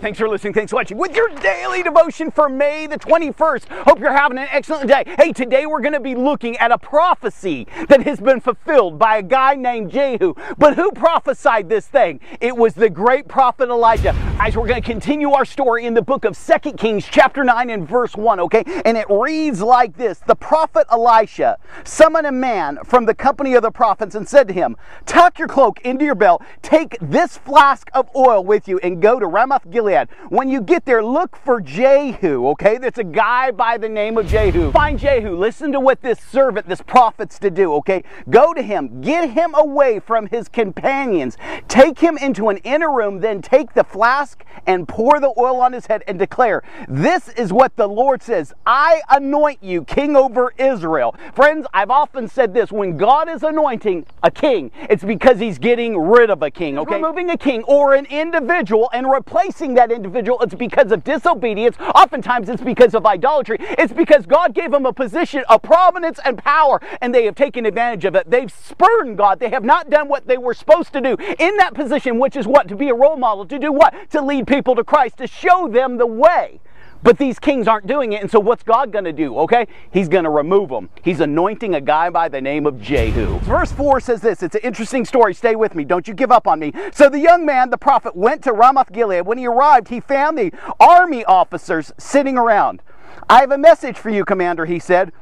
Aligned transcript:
Thanks 0.00 0.18
for 0.18 0.30
listening. 0.30 0.54
Thanks 0.54 0.70
for 0.70 0.76
watching. 0.76 0.96
With 0.96 1.14
your 1.14 1.28
daily 1.40 1.82
devotion 1.82 2.30
for 2.30 2.48
May 2.48 2.86
the 2.86 2.98
21st. 2.98 3.68
Hope 3.84 3.98
you're 3.98 4.16
having 4.16 4.38
an 4.38 4.48
excellent 4.50 4.88
day. 4.88 5.04
Hey, 5.18 5.30
today 5.30 5.66
we're 5.66 5.82
going 5.82 5.92
to 5.92 6.00
be 6.00 6.14
looking 6.14 6.56
at 6.56 6.72
a 6.72 6.78
prophecy 6.78 7.66
that 7.86 8.04
has 8.04 8.18
been 8.18 8.40
fulfilled 8.40 8.98
by 8.98 9.18
a 9.18 9.22
guy 9.22 9.56
named 9.56 9.90
Jehu. 9.90 10.32
But 10.56 10.76
who 10.76 10.90
prophesied 10.92 11.68
this 11.68 11.86
thing? 11.86 12.20
It 12.40 12.56
was 12.56 12.72
the 12.72 12.88
great 12.88 13.28
prophet 13.28 13.68
Elijah. 13.68 14.14
Guys, 14.38 14.56
we're 14.56 14.66
going 14.66 14.80
to 14.80 14.88
continue 14.90 15.32
our 15.32 15.44
story 15.44 15.84
in 15.84 15.92
the 15.92 16.00
book 16.00 16.24
of 16.24 16.34
Second 16.34 16.78
Kings, 16.78 17.04
chapter 17.04 17.44
9 17.44 17.68
and 17.68 17.86
verse 17.86 18.16
1, 18.16 18.40
okay? 18.40 18.64
And 18.86 18.96
it 18.96 19.06
reads 19.10 19.60
like 19.60 19.98
this 19.98 20.20
The 20.26 20.34
prophet 20.34 20.86
Elisha 20.90 21.58
summoned 21.84 22.26
a 22.26 22.32
man 22.32 22.78
from 22.86 23.04
the 23.04 23.14
company 23.14 23.52
of 23.52 23.60
the 23.60 23.70
prophets 23.70 24.14
and 24.14 24.26
said 24.26 24.48
to 24.48 24.54
him, 24.54 24.78
Tuck 25.04 25.38
your 25.38 25.48
cloak 25.48 25.78
into 25.82 26.06
your 26.06 26.14
belt, 26.14 26.42
take 26.62 26.96
this 27.02 27.36
flask 27.36 27.90
of 27.92 28.08
oil 28.16 28.42
with 28.42 28.66
you, 28.66 28.78
and 28.78 29.02
go 29.02 29.20
to 29.20 29.26
Ramoth 29.26 29.70
Gilead. 29.70 29.89
When 30.28 30.48
you 30.48 30.60
get 30.60 30.84
there, 30.84 31.02
look 31.02 31.36
for 31.36 31.60
Jehu, 31.60 32.48
okay? 32.48 32.78
That's 32.78 32.98
a 32.98 33.04
guy 33.04 33.50
by 33.50 33.78
the 33.78 33.88
name 33.88 34.18
of 34.18 34.26
Jehu. 34.26 34.72
Find 34.72 34.98
Jehu. 34.98 35.36
Listen 35.36 35.72
to 35.72 35.80
what 35.80 36.02
this 36.02 36.18
servant, 36.20 36.68
this 36.68 36.82
prophet's 36.82 37.38
to 37.40 37.50
do, 37.50 37.74
okay? 37.74 38.04
Go 38.28 38.52
to 38.54 38.62
him. 38.62 39.00
Get 39.00 39.30
him 39.30 39.54
away 39.54 40.00
from 40.00 40.26
his 40.26 40.48
companions. 40.48 41.36
Take 41.68 41.98
him 41.98 42.18
into 42.18 42.48
an 42.48 42.58
inner 42.58 42.92
room, 42.92 43.20
then 43.20 43.42
take 43.42 43.74
the 43.74 43.84
flask 43.84 44.44
and 44.66 44.86
pour 44.86 45.20
the 45.20 45.32
oil 45.38 45.60
on 45.60 45.72
his 45.72 45.86
head 45.86 46.02
and 46.06 46.18
declare, 46.18 46.62
This 46.88 47.28
is 47.30 47.52
what 47.52 47.76
the 47.76 47.88
Lord 47.88 48.22
says 48.22 48.52
I 48.66 49.02
anoint 49.10 49.62
you 49.62 49.84
king 49.84 50.16
over 50.16 50.52
Israel. 50.58 51.14
Friends, 51.34 51.66
I've 51.72 51.90
often 51.90 52.28
said 52.28 52.54
this 52.54 52.70
when 52.70 52.96
God 52.96 53.28
is 53.28 53.42
anointing 53.42 54.06
a 54.22 54.30
king, 54.30 54.70
it's 54.88 55.04
because 55.04 55.38
he's 55.38 55.58
getting 55.58 55.98
rid 55.98 56.30
of 56.30 56.42
a 56.42 56.50
king, 56.50 56.78
okay? 56.78 56.96
Removing 56.96 57.30
a 57.30 57.36
king 57.36 57.62
or 57.64 57.94
an 57.94 58.06
individual 58.06 58.90
and 58.92 59.10
replacing 59.10 59.74
that 59.80 59.90
individual, 59.90 60.38
it's 60.42 60.54
because 60.54 60.92
of 60.92 61.02
disobedience. 61.04 61.76
Oftentimes, 61.94 62.50
it's 62.50 62.62
because 62.62 62.94
of 62.94 63.06
idolatry. 63.06 63.56
It's 63.60 63.94
because 63.94 64.26
God 64.26 64.54
gave 64.54 64.70
them 64.70 64.84
a 64.84 64.92
position 64.92 65.42
of 65.48 65.62
prominence 65.62 66.20
and 66.24 66.36
power, 66.36 66.80
and 67.00 67.14
they 67.14 67.24
have 67.24 67.34
taken 67.34 67.64
advantage 67.64 68.04
of 68.04 68.14
it. 68.14 68.30
They've 68.30 68.52
spurned 68.52 69.16
God. 69.16 69.40
They 69.40 69.48
have 69.48 69.64
not 69.64 69.88
done 69.88 70.08
what 70.08 70.26
they 70.26 70.36
were 70.36 70.52
supposed 70.52 70.92
to 70.92 71.00
do 71.00 71.16
in 71.38 71.56
that 71.56 71.72
position, 71.72 72.18
which 72.18 72.36
is 72.36 72.46
what? 72.46 72.68
To 72.68 72.76
be 72.76 72.90
a 72.90 72.94
role 72.94 73.16
model. 73.16 73.46
To 73.46 73.58
do 73.58 73.72
what? 73.72 73.94
To 74.10 74.20
lead 74.20 74.46
people 74.46 74.74
to 74.74 74.84
Christ, 74.84 75.16
to 75.18 75.26
show 75.26 75.66
them 75.66 75.96
the 75.96 76.06
way. 76.06 76.60
But 77.02 77.16
these 77.18 77.38
kings 77.38 77.66
aren't 77.66 77.86
doing 77.86 78.12
it, 78.12 78.20
and 78.20 78.30
so 78.30 78.38
what's 78.38 78.62
God 78.62 78.92
going 78.92 79.04
to 79.04 79.12
do? 79.12 79.38
Okay? 79.38 79.66
He's 79.90 80.08
going 80.08 80.24
to 80.24 80.30
remove 80.30 80.68
them. 80.68 80.90
He's 81.02 81.20
anointing 81.20 81.74
a 81.74 81.80
guy 81.80 82.10
by 82.10 82.28
the 82.28 82.40
name 82.40 82.66
of 82.66 82.80
Jehu. 82.80 83.38
Verse 83.40 83.72
4 83.72 84.00
says 84.00 84.20
this. 84.20 84.42
It's 84.42 84.54
an 84.54 84.60
interesting 84.62 85.04
story. 85.04 85.32
Stay 85.32 85.56
with 85.56 85.74
me. 85.74 85.84
Don't 85.84 86.06
you 86.06 86.12
give 86.12 86.30
up 86.30 86.46
on 86.46 86.58
me. 86.58 86.72
So 86.92 87.08
the 87.08 87.18
young 87.18 87.46
man, 87.46 87.70
the 87.70 87.78
prophet, 87.78 88.14
went 88.14 88.44
to 88.44 88.52
Ramoth 88.52 88.92
Gilead. 88.92 89.26
When 89.26 89.38
he 89.38 89.46
arrived, 89.46 89.88
he 89.88 90.00
found 90.00 90.36
the 90.36 90.52
army 90.78 91.24
officers 91.24 91.92
sitting 91.98 92.36
around. 92.36 92.82
I 93.28 93.40
have 93.40 93.50
a 93.50 93.58
message 93.58 93.96
for 93.96 94.10
you, 94.10 94.24
commander, 94.24 94.66
he 94.66 94.78
said. 94.78 95.12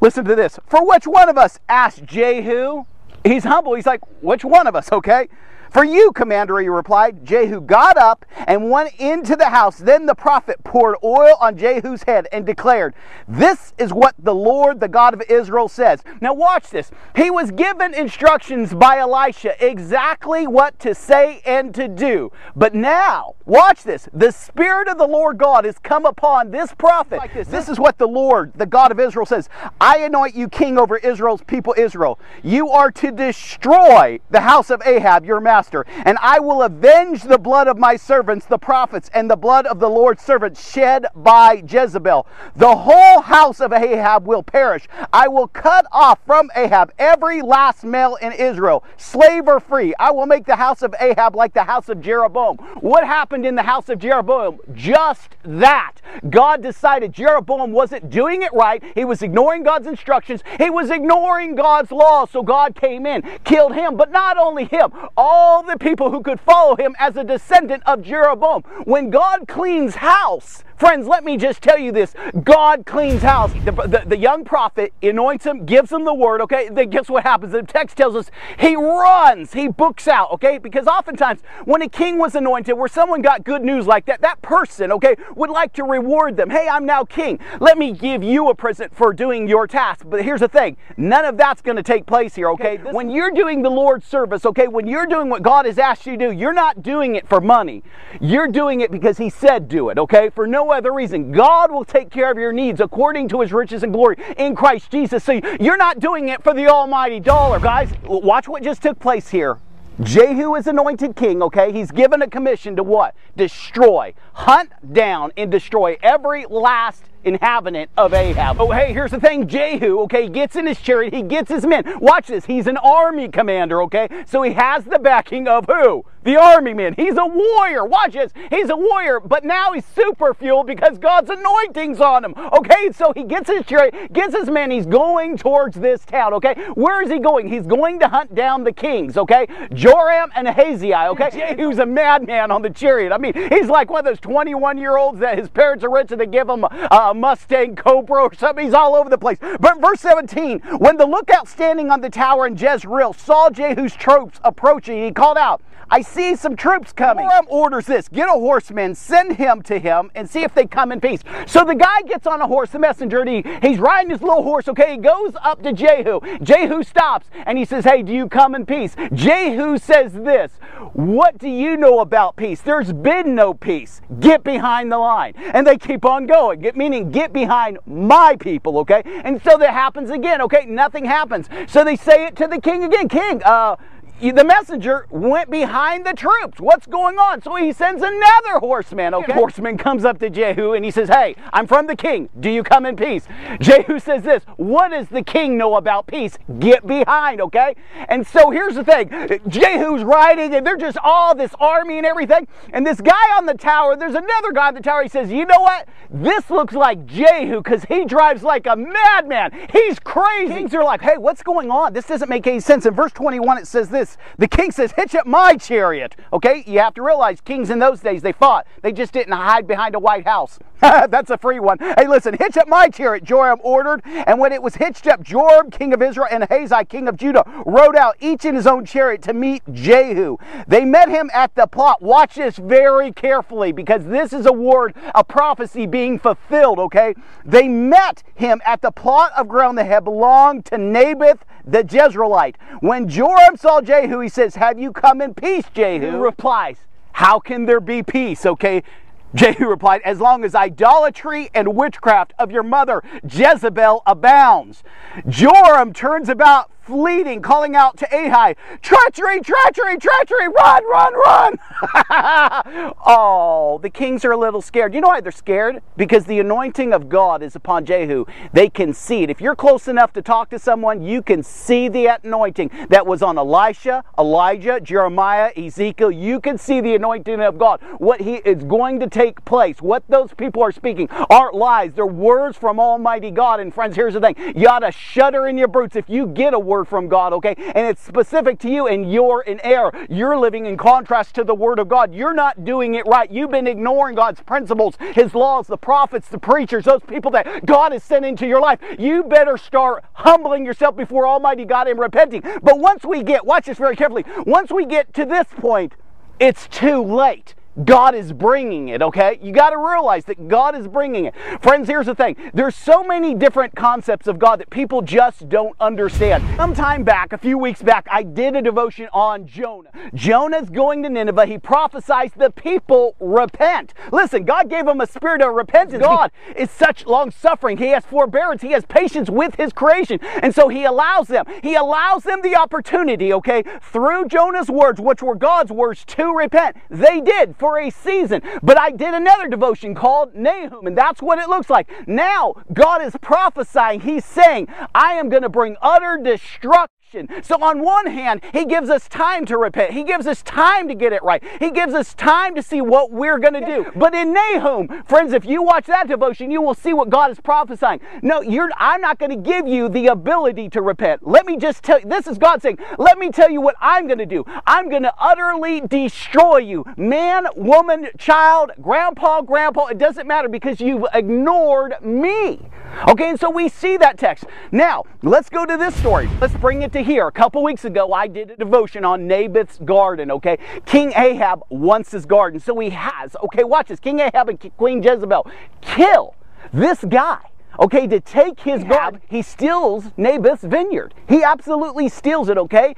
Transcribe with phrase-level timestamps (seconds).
[0.00, 0.58] Listen to this.
[0.66, 1.58] For which one of us?
[1.68, 2.84] asked Jehu.
[3.24, 3.74] He's humble.
[3.74, 5.28] He's like, which one of us, okay?
[5.70, 7.24] For you, commander, he replied.
[7.24, 9.78] Jehu got up and went into the house.
[9.78, 12.94] Then the prophet poured oil on Jehu's head and declared,
[13.26, 16.02] This is what the Lord, the God of Israel, says.
[16.20, 16.90] Now, watch this.
[17.14, 22.32] He was given instructions by Elisha exactly what to say and to do.
[22.56, 24.08] But now, watch this.
[24.12, 27.18] The Spirit of the Lord God has come upon this prophet.
[27.18, 27.48] Like this.
[27.48, 29.48] this is what the Lord, the God of Israel, says
[29.80, 32.18] I anoint you king over Israel's people, Israel.
[32.42, 35.57] You are to destroy the house of Ahab, your master
[36.04, 39.80] And I will avenge the blood of my servants, the prophets, and the blood of
[39.80, 42.26] the Lord's servants shed by Jezebel.
[42.56, 44.86] The whole house of Ahab will perish.
[45.12, 49.94] I will cut off from Ahab every last male in Israel, slave or free.
[49.98, 52.58] I will make the house of Ahab like the house of Jeroboam.
[52.80, 54.58] What happened in the house of Jeroboam?
[54.74, 55.94] Just that.
[56.30, 58.82] God decided Jeroboam wasn't doing it right.
[58.94, 60.42] He was ignoring God's instructions.
[60.58, 62.26] He was ignoring God's law.
[62.26, 66.20] So God came in, killed him, but not only him, all all the people who
[66.20, 68.62] could follow him as a descendant of Jeroboam.
[68.84, 72.14] When God cleans house, Friends, let me just tell you this.
[72.44, 73.52] God cleans house.
[73.64, 76.68] The, the, the, young prophet anoints him, gives him the word, okay?
[76.70, 77.50] Then guess what happens?
[77.50, 80.56] The text tells us he runs, he books out, okay?
[80.58, 84.40] Because oftentimes when a king was anointed, where someone got good news like that, that
[84.40, 86.48] person, okay, would like to reward them.
[86.48, 87.40] Hey, I'm now king.
[87.58, 90.04] Let me give you a present for doing your task.
[90.08, 92.78] But here's the thing none of that's going to take place here, okay?
[92.78, 96.06] okay when you're doing the Lord's service, okay, when you're doing what God has asked
[96.06, 97.82] you to do, you're not doing it for money.
[98.20, 100.30] You're doing it because He said do it, okay?
[100.30, 101.32] For no other reason.
[101.32, 104.90] God will take care of your needs according to his riches and glory in Christ
[104.90, 105.24] Jesus.
[105.24, 107.58] So you're not doing it for the almighty dollar.
[107.58, 109.58] Guys, watch what just took place here.
[110.00, 111.72] Jehu is anointed king, okay?
[111.72, 113.16] He's given a commission to what?
[113.36, 118.60] Destroy, hunt down, and destroy every last inhabitant of Ahab.
[118.60, 121.84] Oh, hey, here's the thing Jehu, okay, gets in his chariot, he gets his men.
[122.00, 124.08] Watch this, he's an army commander, okay?
[124.26, 126.04] So he has the backing of who?
[126.24, 126.94] The army man.
[126.94, 127.84] He's a warrior.
[127.84, 128.32] Watch this.
[128.50, 132.34] He's a warrior, but now he's super fueled because God's anointing's on him.
[132.52, 134.70] Okay, so he gets his chariot, gets his men.
[134.70, 136.34] He's going towards this town.
[136.34, 137.48] Okay, where is he going?
[137.48, 139.16] He's going to hunt down the kings.
[139.16, 141.08] Okay, Joram and Ahaziah.
[141.10, 143.12] Okay, he was a madman on the chariot.
[143.12, 146.12] I mean, he's like one of those 21 year olds that his parents are rich
[146.12, 148.64] and they give him a, a Mustang Cobra or something.
[148.64, 149.38] He's all over the place.
[149.60, 154.40] But verse 17, when the lookout standing on the tower in Jezreel saw Jehu's troops
[154.44, 157.28] approaching, he called out, I see some troops coming.
[157.28, 160.92] Joram orders this get a horseman, send him to him, and see if they come
[160.92, 161.20] in peace.
[161.46, 164.68] So the guy gets on a horse, the messenger, he, he's riding his little horse,
[164.68, 164.92] okay?
[164.92, 166.20] He goes up to Jehu.
[166.42, 168.94] Jehu stops and he says, Hey, do you come in peace?
[169.12, 170.52] Jehu says this
[170.92, 172.60] What do you know about peace?
[172.60, 174.00] There's been no peace.
[174.20, 175.34] Get behind the line.
[175.36, 179.02] And they keep on going, get, meaning get behind my people, okay?
[179.04, 180.64] And so that happens again, okay?
[180.66, 181.48] Nothing happens.
[181.66, 183.76] So they say it to the king again King, uh,
[184.20, 186.60] the messenger went behind the troops.
[186.60, 187.40] What's going on?
[187.40, 189.32] So he sends another horseman, okay?
[189.32, 192.28] Horseman comes up to Jehu and he says, Hey, I'm from the king.
[192.40, 193.26] Do you come in peace?
[193.60, 196.36] Jehu says this What does the king know about peace?
[196.58, 197.76] Get behind, okay?
[198.08, 199.08] And so here's the thing
[199.46, 202.48] Jehu's riding and they're just all this army and everything.
[202.72, 205.04] And this guy on the tower, there's another guy on the tower.
[205.04, 205.88] He says, You know what?
[206.10, 209.52] This looks like Jehu because he drives like a madman.
[209.72, 210.54] He's crazy.
[210.54, 211.92] Kings are like, Hey, what's going on?
[211.92, 212.84] This doesn't make any sense.
[212.84, 214.18] In verse 21, it says this this.
[214.38, 216.16] The king says, Hitch up my chariot.
[216.32, 218.66] Okay, you have to realize kings in those days, they fought.
[218.82, 220.58] They just didn't hide behind a White House.
[220.80, 221.78] That's a free one.
[221.78, 224.02] Hey, listen, hitch up my chariot, Joram ordered.
[224.04, 227.44] And when it was hitched up, Joram, king of Israel, and Ahazi, king of Judah,
[227.66, 230.36] rode out each in his own chariot to meet Jehu.
[230.68, 232.00] They met him at the plot.
[232.00, 237.14] Watch this very carefully because this is a word, a prophecy being fulfilled, okay?
[237.44, 242.56] They met him at the plot of ground that had belonged to Naboth the Jezreelite.
[242.80, 246.10] When Joram saw Jehu, he says, Have you come in peace, Jehu?
[246.10, 246.76] Who replies,
[247.12, 248.46] How can there be peace?
[248.46, 248.82] Okay.
[249.34, 254.82] Jehu replied, As long as idolatry and witchcraft of your mother Jezebel abounds.
[255.28, 261.58] Joram turns about fleeting, calling out to Ahai, treachery, treachery, treachery, run, run, run.
[263.06, 264.94] oh, the kings are a little scared.
[264.94, 265.82] You know why they're scared?
[265.98, 268.24] Because the anointing of God is upon Jehu.
[268.54, 269.28] They can see it.
[269.28, 273.22] If you're close enough to talk to someone, you can see the anointing that was
[273.22, 276.10] on Elisha, Elijah, Jeremiah, Ezekiel.
[276.10, 277.82] You can see the anointing of God.
[277.98, 281.92] What he is going to take place, what those people are speaking aren't lies.
[281.92, 283.60] They're words from Almighty God.
[283.60, 284.36] And friends, here's the thing.
[284.56, 287.32] You ought to shudder in your boots if you get a word word from God,
[287.32, 287.54] okay?
[287.56, 289.92] And it's specific to you and you're in error.
[290.08, 292.14] You're living in contrast to the word of God.
[292.14, 293.30] You're not doing it right.
[293.30, 297.92] You've been ignoring God's principles, his laws, the prophets, the preachers, those people that God
[297.92, 298.78] has sent into your life.
[298.98, 302.42] You better start humbling yourself before Almighty God and repenting.
[302.62, 305.94] But once we get, watch this very carefully, once we get to this point,
[306.38, 307.54] it's too late.
[307.84, 309.38] God is bringing it, okay?
[309.42, 311.34] You got to realize that God is bringing it.
[311.60, 312.36] Friends, here's the thing.
[312.52, 316.42] There's so many different concepts of God that people just don't understand.
[316.56, 319.90] Some time back, a few weeks back, I did a devotion on Jonah.
[320.14, 321.46] Jonah's going to Nineveh.
[321.46, 323.94] He prophesies the people repent.
[324.10, 326.02] Listen, God gave him a spirit of repentance.
[326.02, 327.78] God is such long suffering.
[327.78, 328.62] He has forbearance.
[328.62, 330.18] He has patience with his creation.
[330.42, 331.44] And so he allows them.
[331.62, 336.76] He allows them the opportunity, okay, through Jonah's words, which were God's words, to repent.
[336.90, 337.56] They did.
[337.56, 338.40] For for a season.
[338.62, 341.90] But I did another devotion called Nahum, and that's what it looks like.
[342.08, 344.00] Now, God is prophesying.
[344.00, 346.97] He's saying, I am going to bring utter destruction
[347.42, 349.92] so, on one hand, He gives us time to repent.
[349.92, 351.42] He gives us time to get it right.
[351.58, 353.86] He gives us time to see what we're going to do.
[353.98, 357.40] But in Nahum, friends, if you watch that devotion, you will see what God is
[357.40, 358.00] prophesying.
[358.22, 361.26] No, you're, I'm not going to give you the ability to repent.
[361.26, 364.06] Let me just tell you, this is God saying, let me tell you what I'm
[364.06, 364.44] going to do.
[364.66, 366.84] I'm going to utterly destroy you.
[366.96, 372.60] Man, woman, child, grandpa, grandpa, it doesn't matter because you've ignored me.
[373.06, 374.44] Okay, and so we see that text.
[374.72, 376.28] Now, let's go to this story.
[376.40, 377.26] Let's bring it to here.
[377.26, 380.58] A couple weeks ago, I did a devotion on Naboth's garden, okay?
[380.86, 383.36] King Ahab wants his garden, so he has.
[383.44, 384.00] Okay, watch this.
[384.00, 385.46] King Ahab and Queen Jezebel
[385.80, 386.34] kill
[386.72, 387.38] this guy.
[387.80, 391.14] Okay, to take his garden, he steals Naboth's vineyard.
[391.28, 392.94] He absolutely steals it, okay?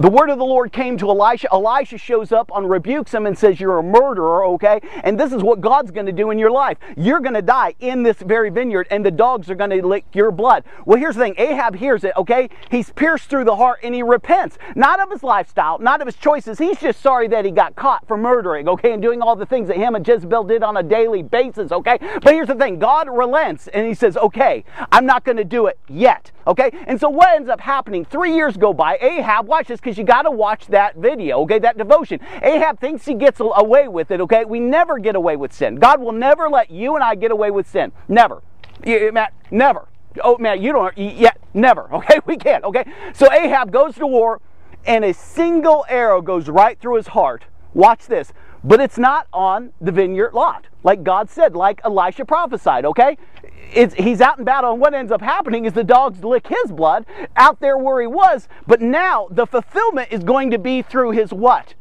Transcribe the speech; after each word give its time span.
The 0.00 0.08
word 0.08 0.30
of 0.30 0.38
the 0.38 0.44
Lord 0.44 0.72
came 0.72 0.96
to 0.98 1.10
Elisha. 1.10 1.48
Elisha 1.52 1.98
shows 1.98 2.32
up 2.32 2.50
and 2.54 2.68
rebukes 2.68 3.12
him 3.12 3.26
and 3.26 3.38
says, 3.38 3.60
You're 3.60 3.78
a 3.78 3.82
murderer, 3.82 4.44
okay? 4.46 4.80
And 5.04 5.20
this 5.20 5.34
is 5.34 5.42
what 5.42 5.60
God's 5.60 5.90
going 5.90 6.06
to 6.06 6.12
do 6.12 6.30
in 6.30 6.38
your 6.38 6.50
life. 6.50 6.78
You're 6.96 7.20
going 7.20 7.34
to 7.34 7.42
die 7.42 7.74
in 7.78 8.02
this 8.02 8.16
very 8.16 8.48
vineyard, 8.48 8.86
and 8.90 9.04
the 9.04 9.10
dogs 9.10 9.50
are 9.50 9.54
going 9.54 9.70
to 9.70 9.86
lick 9.86 10.06
your 10.14 10.30
blood. 10.30 10.64
Well, 10.86 10.98
here's 10.98 11.16
the 11.16 11.22
thing 11.22 11.34
Ahab 11.36 11.76
hears 11.76 12.04
it, 12.04 12.12
okay? 12.16 12.48
He's 12.70 12.90
pierced 12.90 13.28
through 13.28 13.44
the 13.44 13.56
heart 13.56 13.80
and 13.82 13.94
he 13.94 14.02
repents. 14.02 14.56
Not 14.74 14.98
of 14.98 15.10
his 15.10 15.22
lifestyle, 15.22 15.78
not 15.78 16.00
of 16.00 16.06
his 16.06 16.16
choices. 16.16 16.58
He's 16.58 16.78
just 16.78 17.02
sorry 17.02 17.28
that 17.28 17.44
he 17.44 17.50
got 17.50 17.76
caught 17.76 18.06
for 18.08 18.16
murdering, 18.16 18.68
okay? 18.70 18.92
And 18.92 19.02
doing 19.02 19.20
all 19.20 19.36
the 19.36 19.46
things 19.46 19.68
that 19.68 19.76
him 19.76 19.94
and 19.94 20.08
Jezebel 20.08 20.44
did 20.44 20.62
on 20.62 20.78
a 20.78 20.82
daily 20.82 21.22
basis, 21.22 21.70
okay? 21.70 21.98
But 22.22 22.32
here's 22.32 22.48
the 22.48 22.54
thing 22.54 22.78
God 22.78 23.08
relents 23.10 23.68
and 23.68 23.86
he 23.86 23.92
says, 23.92 24.16
Okay, 24.16 24.64
I'm 24.90 25.04
not 25.04 25.24
going 25.24 25.36
to 25.36 25.44
do 25.44 25.66
it 25.66 25.78
yet, 25.88 26.32
okay? 26.46 26.70
And 26.86 27.00
so 27.00 27.08
what 27.08 27.34
ends 27.34 27.48
up 27.48 27.60
happening? 27.60 28.04
Three 28.04 28.34
years 28.34 28.56
go 28.56 28.72
by. 28.72 28.98
Ahab, 29.00 29.46
watch 29.46 29.68
this 29.68 29.80
because 29.80 29.98
you 29.98 30.04
got 30.04 30.22
to 30.22 30.30
watch 30.30 30.66
that 30.68 30.96
video, 30.96 31.40
okay, 31.42 31.58
that 31.58 31.78
devotion. 31.78 32.20
Ahab 32.42 32.80
thinks 32.80 33.04
he 33.04 33.14
gets 33.14 33.40
away 33.40 33.88
with 33.88 34.10
it, 34.10 34.20
okay? 34.20 34.44
We 34.44 34.60
never 34.60 34.98
get 34.98 35.16
away 35.16 35.36
with 35.36 35.52
sin. 35.52 35.76
God 35.76 36.00
will 36.00 36.12
never 36.12 36.48
let 36.48 36.70
you 36.70 36.94
and 36.94 37.04
I 37.04 37.14
get 37.14 37.30
away 37.30 37.50
with 37.50 37.68
sin. 37.68 37.92
Never. 38.08 38.42
Matt, 38.84 39.32
never. 39.50 39.88
Oh, 40.22 40.36
Matt, 40.38 40.60
you 40.60 40.72
don't, 40.72 40.96
yet, 40.96 41.38
never, 41.54 41.88
okay? 41.94 42.18
We 42.26 42.36
can't, 42.36 42.64
okay? 42.64 42.84
So 43.14 43.30
Ahab 43.32 43.72
goes 43.72 43.94
to 43.96 44.06
war, 44.06 44.40
and 44.84 45.04
a 45.04 45.14
single 45.14 45.84
arrow 45.88 46.20
goes 46.20 46.48
right 46.48 46.78
through 46.78 46.96
his 46.96 47.08
heart. 47.08 47.44
Watch 47.74 48.06
this. 48.06 48.32
But 48.64 48.80
it's 48.80 48.98
not 48.98 49.26
on 49.32 49.72
the 49.80 49.90
vineyard 49.90 50.34
lot, 50.34 50.66
like 50.84 51.02
God 51.02 51.28
said, 51.28 51.56
like 51.56 51.80
Elisha 51.84 52.24
prophesied, 52.24 52.84
okay? 52.84 53.18
It's, 53.72 53.94
he's 53.94 54.20
out 54.20 54.38
in 54.38 54.44
battle, 54.44 54.72
and 54.72 54.80
what 54.80 54.94
ends 54.94 55.12
up 55.12 55.20
happening 55.20 55.64
is 55.64 55.72
the 55.72 55.84
dogs 55.84 56.24
lick 56.24 56.46
his 56.46 56.72
blood 56.72 57.06
out 57.36 57.60
there 57.60 57.78
where 57.78 58.00
he 58.00 58.06
was. 58.06 58.48
But 58.66 58.80
now 58.80 59.28
the 59.30 59.46
fulfillment 59.46 60.08
is 60.10 60.24
going 60.24 60.50
to 60.50 60.58
be 60.58 60.82
through 60.82 61.12
his 61.12 61.32
what? 61.32 61.74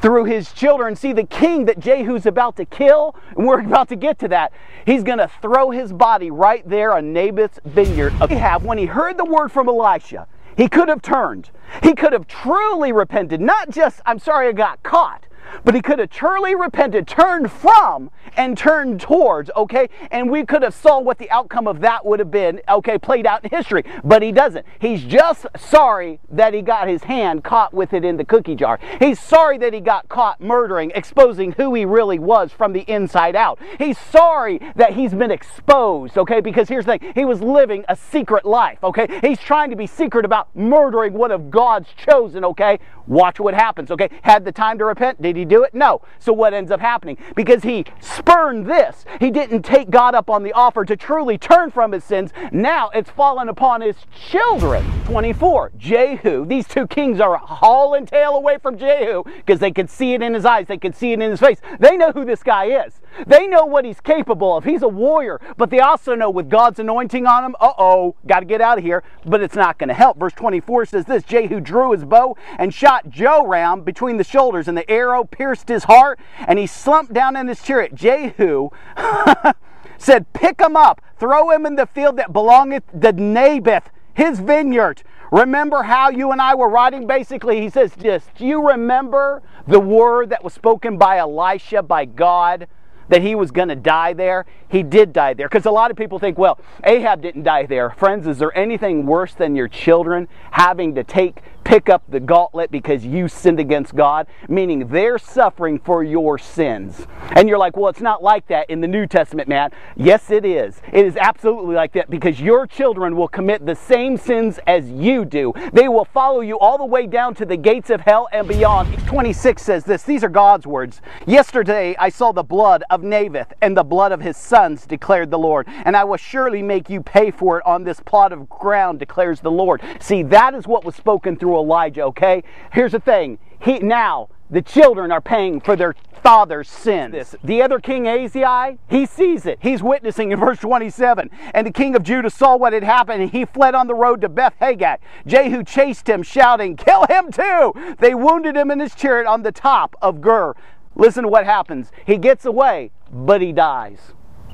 Through 0.00 0.24
his 0.24 0.52
children. 0.52 0.96
See, 0.96 1.12
the 1.12 1.24
king 1.24 1.64
that 1.66 1.78
Jehu's 1.78 2.26
about 2.26 2.56
to 2.56 2.64
kill, 2.64 3.14
and 3.36 3.46
we're 3.46 3.60
about 3.60 3.88
to 3.88 3.96
get 3.96 4.18
to 4.20 4.28
that, 4.28 4.52
he's 4.84 5.02
going 5.02 5.18
to 5.18 5.30
throw 5.40 5.70
his 5.70 5.92
body 5.92 6.30
right 6.30 6.68
there 6.68 6.92
on 6.92 7.12
Naboth's 7.12 7.60
vineyard. 7.64 8.12
Ahab, 8.20 8.62
when 8.62 8.78
he 8.78 8.86
heard 8.86 9.16
the 9.16 9.24
word 9.24 9.50
from 9.50 9.68
Elisha, 9.68 10.26
he 10.56 10.68
could 10.68 10.88
have 10.88 11.02
turned. 11.02 11.50
He 11.82 11.94
could 11.94 12.12
have 12.12 12.26
truly 12.26 12.92
repented. 12.92 13.40
Not 13.40 13.70
just, 13.70 14.00
I'm 14.06 14.18
sorry 14.18 14.48
I 14.48 14.52
got 14.52 14.82
caught, 14.82 15.26
but 15.64 15.74
he 15.74 15.80
could 15.80 15.98
have 15.98 16.10
truly 16.10 16.54
repented, 16.54 17.06
turned 17.06 17.50
from, 17.50 18.10
and 18.36 18.56
turned 18.56 19.00
towards, 19.00 19.50
okay? 19.56 19.88
And 20.10 20.30
we 20.30 20.44
could 20.44 20.62
have 20.62 20.74
saw 20.74 21.00
what 21.00 21.18
the 21.18 21.30
outcome 21.30 21.66
of 21.66 21.80
that 21.80 22.04
would 22.04 22.18
have 22.18 22.30
been, 22.30 22.60
okay, 22.68 22.98
played 22.98 23.26
out 23.26 23.44
in 23.44 23.50
history. 23.50 23.84
But 24.02 24.22
he 24.22 24.32
doesn't. 24.32 24.66
He's 24.78 25.04
just 25.04 25.46
sorry 25.56 26.20
that 26.30 26.54
he 26.54 26.62
got 26.62 26.88
his 26.88 27.04
hand 27.04 27.44
caught 27.44 27.72
with 27.72 27.92
it 27.92 28.04
in 28.04 28.16
the 28.16 28.24
cookie 28.24 28.54
jar. 28.54 28.78
He's 28.98 29.20
sorry 29.20 29.58
that 29.58 29.72
he 29.72 29.80
got 29.80 30.08
caught 30.08 30.40
murdering, 30.40 30.92
exposing 30.94 31.52
who 31.52 31.74
he 31.74 31.84
really 31.84 32.18
was 32.18 32.52
from 32.52 32.72
the 32.72 32.80
inside 32.82 33.36
out. 33.36 33.58
He's 33.78 33.98
sorry 33.98 34.60
that 34.76 34.94
he's 34.94 35.14
been 35.14 35.30
exposed, 35.30 36.18
okay? 36.18 36.40
Because 36.40 36.68
here's 36.68 36.84
the 36.86 36.98
thing, 36.98 37.12
he 37.14 37.24
was 37.24 37.40
living 37.40 37.84
a 37.88 37.96
secret 37.96 38.44
life, 38.44 38.78
okay? 38.82 39.20
He's 39.22 39.38
trying 39.38 39.70
to 39.70 39.76
be 39.76 39.86
secret 39.86 40.24
about 40.24 40.54
murdering 40.54 41.12
one 41.12 41.30
of 41.30 41.50
God's 41.50 41.88
chosen, 41.96 42.44
okay? 42.44 42.78
Watch 43.06 43.38
what 43.38 43.54
happens, 43.54 43.90
okay? 43.90 44.08
Had 44.22 44.44
the 44.44 44.52
time 44.52 44.78
to 44.78 44.84
repent? 44.84 45.20
Did 45.20 45.33
he 45.36 45.44
do 45.44 45.62
it? 45.64 45.74
No. 45.74 46.02
So 46.18 46.32
what 46.32 46.54
ends 46.54 46.70
up 46.70 46.80
happening? 46.80 47.18
Because 47.34 47.62
he 47.62 47.84
spurned 48.00 48.66
this, 48.66 49.04
he 49.20 49.30
didn't 49.30 49.62
take 49.62 49.90
God 49.90 50.14
up 50.14 50.30
on 50.30 50.42
the 50.42 50.52
offer 50.52 50.84
to 50.84 50.96
truly 50.96 51.38
turn 51.38 51.70
from 51.70 51.92
his 51.92 52.04
sins. 52.04 52.32
Now 52.52 52.90
it's 52.90 53.10
fallen 53.10 53.48
upon 53.48 53.80
his 53.80 53.96
children. 54.28 54.84
24. 55.04 55.72
Jehu. 55.76 56.46
These 56.46 56.68
two 56.68 56.86
kings 56.86 57.20
are 57.20 57.36
hauling 57.36 58.06
tail 58.06 58.34
away 58.34 58.58
from 58.58 58.78
Jehu 58.78 59.22
because 59.24 59.60
they 59.60 59.70
could 59.70 59.90
see 59.90 60.14
it 60.14 60.22
in 60.22 60.34
his 60.34 60.44
eyes, 60.44 60.66
they 60.66 60.78
could 60.78 60.94
see 60.94 61.12
it 61.12 61.20
in 61.20 61.30
his 61.30 61.40
face. 61.40 61.60
They 61.78 61.96
know 61.96 62.12
who 62.12 62.24
this 62.24 62.42
guy 62.42 62.84
is. 62.84 63.00
They 63.26 63.46
know 63.46 63.64
what 63.64 63.84
he's 63.84 64.00
capable 64.00 64.56
of. 64.56 64.64
He's 64.64 64.82
a 64.82 64.88
warrior, 64.88 65.40
but 65.56 65.70
they 65.70 65.80
also 65.80 66.14
know 66.14 66.30
with 66.30 66.50
God's 66.50 66.78
anointing 66.78 67.26
on 67.26 67.44
him, 67.44 67.56
uh 67.60 67.72
oh, 67.78 68.16
got 68.26 68.40
to 68.40 68.46
get 68.46 68.60
out 68.60 68.78
of 68.78 68.84
here. 68.84 69.02
But 69.24 69.40
it's 69.40 69.54
not 69.54 69.78
going 69.78 69.88
to 69.88 69.94
help. 69.94 70.18
Verse 70.18 70.32
24 70.32 70.86
says 70.86 71.04
this 71.04 71.22
Jehu 71.22 71.60
drew 71.60 71.92
his 71.92 72.04
bow 72.04 72.36
and 72.58 72.72
shot 72.74 73.08
Joram 73.08 73.82
between 73.82 74.16
the 74.16 74.24
shoulders, 74.24 74.68
and 74.68 74.76
the 74.76 74.88
arrow 74.90 75.23
pierced 75.24 75.68
his 75.68 75.84
heart, 75.84 76.18
and 76.46 76.58
he 76.58 76.66
slumped 76.66 77.12
down 77.12 77.36
in 77.36 77.48
his 77.48 77.62
chariot. 77.62 77.94
Jehu 77.94 78.70
said, 79.98 80.32
Pick 80.32 80.60
him 80.60 80.76
up, 80.76 81.00
throw 81.18 81.50
him 81.50 81.66
in 81.66 81.76
the 81.76 81.86
field 81.86 82.16
that 82.16 82.32
belongeth 82.32 82.84
to 83.00 83.12
Naboth, 83.12 83.90
his 84.12 84.40
vineyard. 84.40 85.02
Remember 85.30 85.82
how 85.82 86.10
you 86.10 86.30
and 86.30 86.40
I 86.40 86.54
were 86.54 86.68
riding? 86.68 87.06
Basically, 87.06 87.60
he 87.60 87.68
says 87.68 87.92
this 87.94 88.28
Do 88.36 88.46
you 88.46 88.68
remember 88.68 89.42
the 89.66 89.80
word 89.80 90.30
that 90.30 90.44
was 90.44 90.52
spoken 90.52 90.96
by 90.96 91.18
Elisha, 91.18 91.82
by 91.82 92.04
God? 92.04 92.68
That 93.08 93.22
he 93.22 93.34
was 93.34 93.50
going 93.50 93.68
to 93.68 93.76
die 93.76 94.12
there, 94.12 94.46
he 94.68 94.82
did 94.82 95.12
die 95.12 95.34
there. 95.34 95.48
Because 95.48 95.66
a 95.66 95.70
lot 95.70 95.90
of 95.90 95.96
people 95.96 96.18
think, 96.18 96.38
well, 96.38 96.58
Ahab 96.84 97.22
didn't 97.22 97.42
die 97.42 97.66
there. 97.66 97.90
Friends, 97.90 98.26
is 98.26 98.38
there 98.38 98.56
anything 98.56 99.06
worse 99.06 99.34
than 99.34 99.54
your 99.54 99.68
children 99.68 100.28
having 100.50 100.94
to 100.94 101.04
take 101.04 101.42
pick 101.64 101.88
up 101.88 102.02
the 102.08 102.20
gauntlet 102.20 102.70
because 102.70 103.04
you 103.04 103.26
sinned 103.26 103.58
against 103.58 103.96
God, 103.96 104.26
meaning 104.48 104.86
they're 104.88 105.18
suffering 105.18 105.78
for 105.78 106.04
your 106.04 106.38
sins. 106.38 107.06
And 107.32 107.48
you're 107.48 107.58
like, 107.58 107.76
well, 107.76 107.88
it's 107.88 108.00
not 108.00 108.22
like 108.22 108.46
that 108.48 108.68
in 108.68 108.80
the 108.80 108.86
New 108.86 109.06
Testament, 109.06 109.48
Matt. 109.48 109.72
Yes, 109.96 110.30
it 110.30 110.44
is. 110.44 110.80
It 110.92 111.06
is 111.06 111.16
absolutely 111.16 111.74
like 111.74 111.92
that 111.94 112.10
because 112.10 112.40
your 112.40 112.66
children 112.66 113.16
will 113.16 113.28
commit 113.28 113.64
the 113.64 113.74
same 113.74 114.16
sins 114.16 114.60
as 114.66 114.88
you 114.90 115.24
do. 115.24 115.52
They 115.72 115.88
will 115.88 116.04
follow 116.04 116.42
you 116.42 116.58
all 116.58 116.78
the 116.78 116.84
way 116.84 117.06
down 117.06 117.34
to 117.36 117.46
the 117.46 117.56
gates 117.56 117.90
of 117.90 118.02
hell 118.02 118.28
and 118.32 118.46
beyond. 118.46 118.94
26 119.06 119.60
says 119.62 119.84
this 119.84 120.02
These 120.02 120.22
are 120.22 120.28
God's 120.28 120.66
words. 120.66 121.00
Yesterday 121.26 121.96
I 121.98 122.10
saw 122.10 122.32
the 122.32 122.42
blood 122.42 122.84
of 122.94 123.02
Naboth 123.02 123.52
and 123.60 123.76
the 123.76 123.82
blood 123.82 124.12
of 124.12 124.20
his 124.20 124.36
sons, 124.36 124.86
declared 124.86 125.30
the 125.30 125.38
Lord, 125.38 125.66
and 125.68 125.96
I 125.96 126.04
will 126.04 126.16
surely 126.16 126.62
make 126.62 126.88
you 126.88 127.02
pay 127.02 127.30
for 127.30 127.58
it 127.58 127.66
on 127.66 127.84
this 127.84 128.00
plot 128.00 128.32
of 128.32 128.48
ground, 128.48 129.00
declares 129.00 129.40
the 129.40 129.50
Lord. 129.50 129.82
See, 130.00 130.22
that 130.22 130.54
is 130.54 130.66
what 130.66 130.84
was 130.84 130.94
spoken 130.94 131.36
through 131.36 131.58
Elijah, 131.58 132.02
okay? 132.04 132.44
Here's 132.72 132.92
the 132.92 133.00
thing. 133.00 133.38
He 133.60 133.80
now 133.80 134.28
the 134.50 134.62
children 134.62 135.10
are 135.10 135.20
paying 135.20 135.60
for 135.60 135.74
their 135.74 135.94
father's 136.22 136.68
sins. 136.68 137.34
The 137.42 137.60
other 137.60 137.80
king 137.80 138.06
Ahaziah, 138.06 138.78
he 138.88 139.04
sees 139.04 139.46
it. 139.46 139.58
He's 139.60 139.82
witnessing 139.82 140.32
in 140.32 140.40
verse 140.40 140.58
27. 140.58 141.30
And 141.52 141.66
the 141.66 141.72
king 141.72 141.96
of 141.96 142.02
Judah 142.02 142.30
saw 142.30 142.56
what 142.56 142.72
had 142.72 142.84
happened, 142.84 143.22
and 143.22 143.30
he 143.30 143.44
fled 143.44 143.74
on 143.74 143.86
the 143.86 143.94
road 143.94 144.20
to 144.20 144.28
Beth 144.28 144.54
Haggan. 144.60 144.98
Jehu 145.26 145.64
chased 145.64 146.08
him, 146.08 146.22
shouting, 146.22 146.76
Kill 146.76 147.06
him 147.06 147.32
too! 147.32 147.72
They 147.98 148.14
wounded 148.14 148.56
him 148.56 148.70
in 148.70 148.80
his 148.80 148.94
chariot 148.94 149.26
on 149.26 149.42
the 149.42 149.52
top 149.52 149.96
of 150.00 150.20
Gur. 150.20 150.54
Listen 150.96 151.24
to 151.24 151.28
what 151.28 151.44
happens. 151.44 151.90
He 152.06 152.16
gets 152.16 152.44
away, 152.44 152.90
but 153.10 153.40
he 153.40 153.52
dies. 153.52 154.12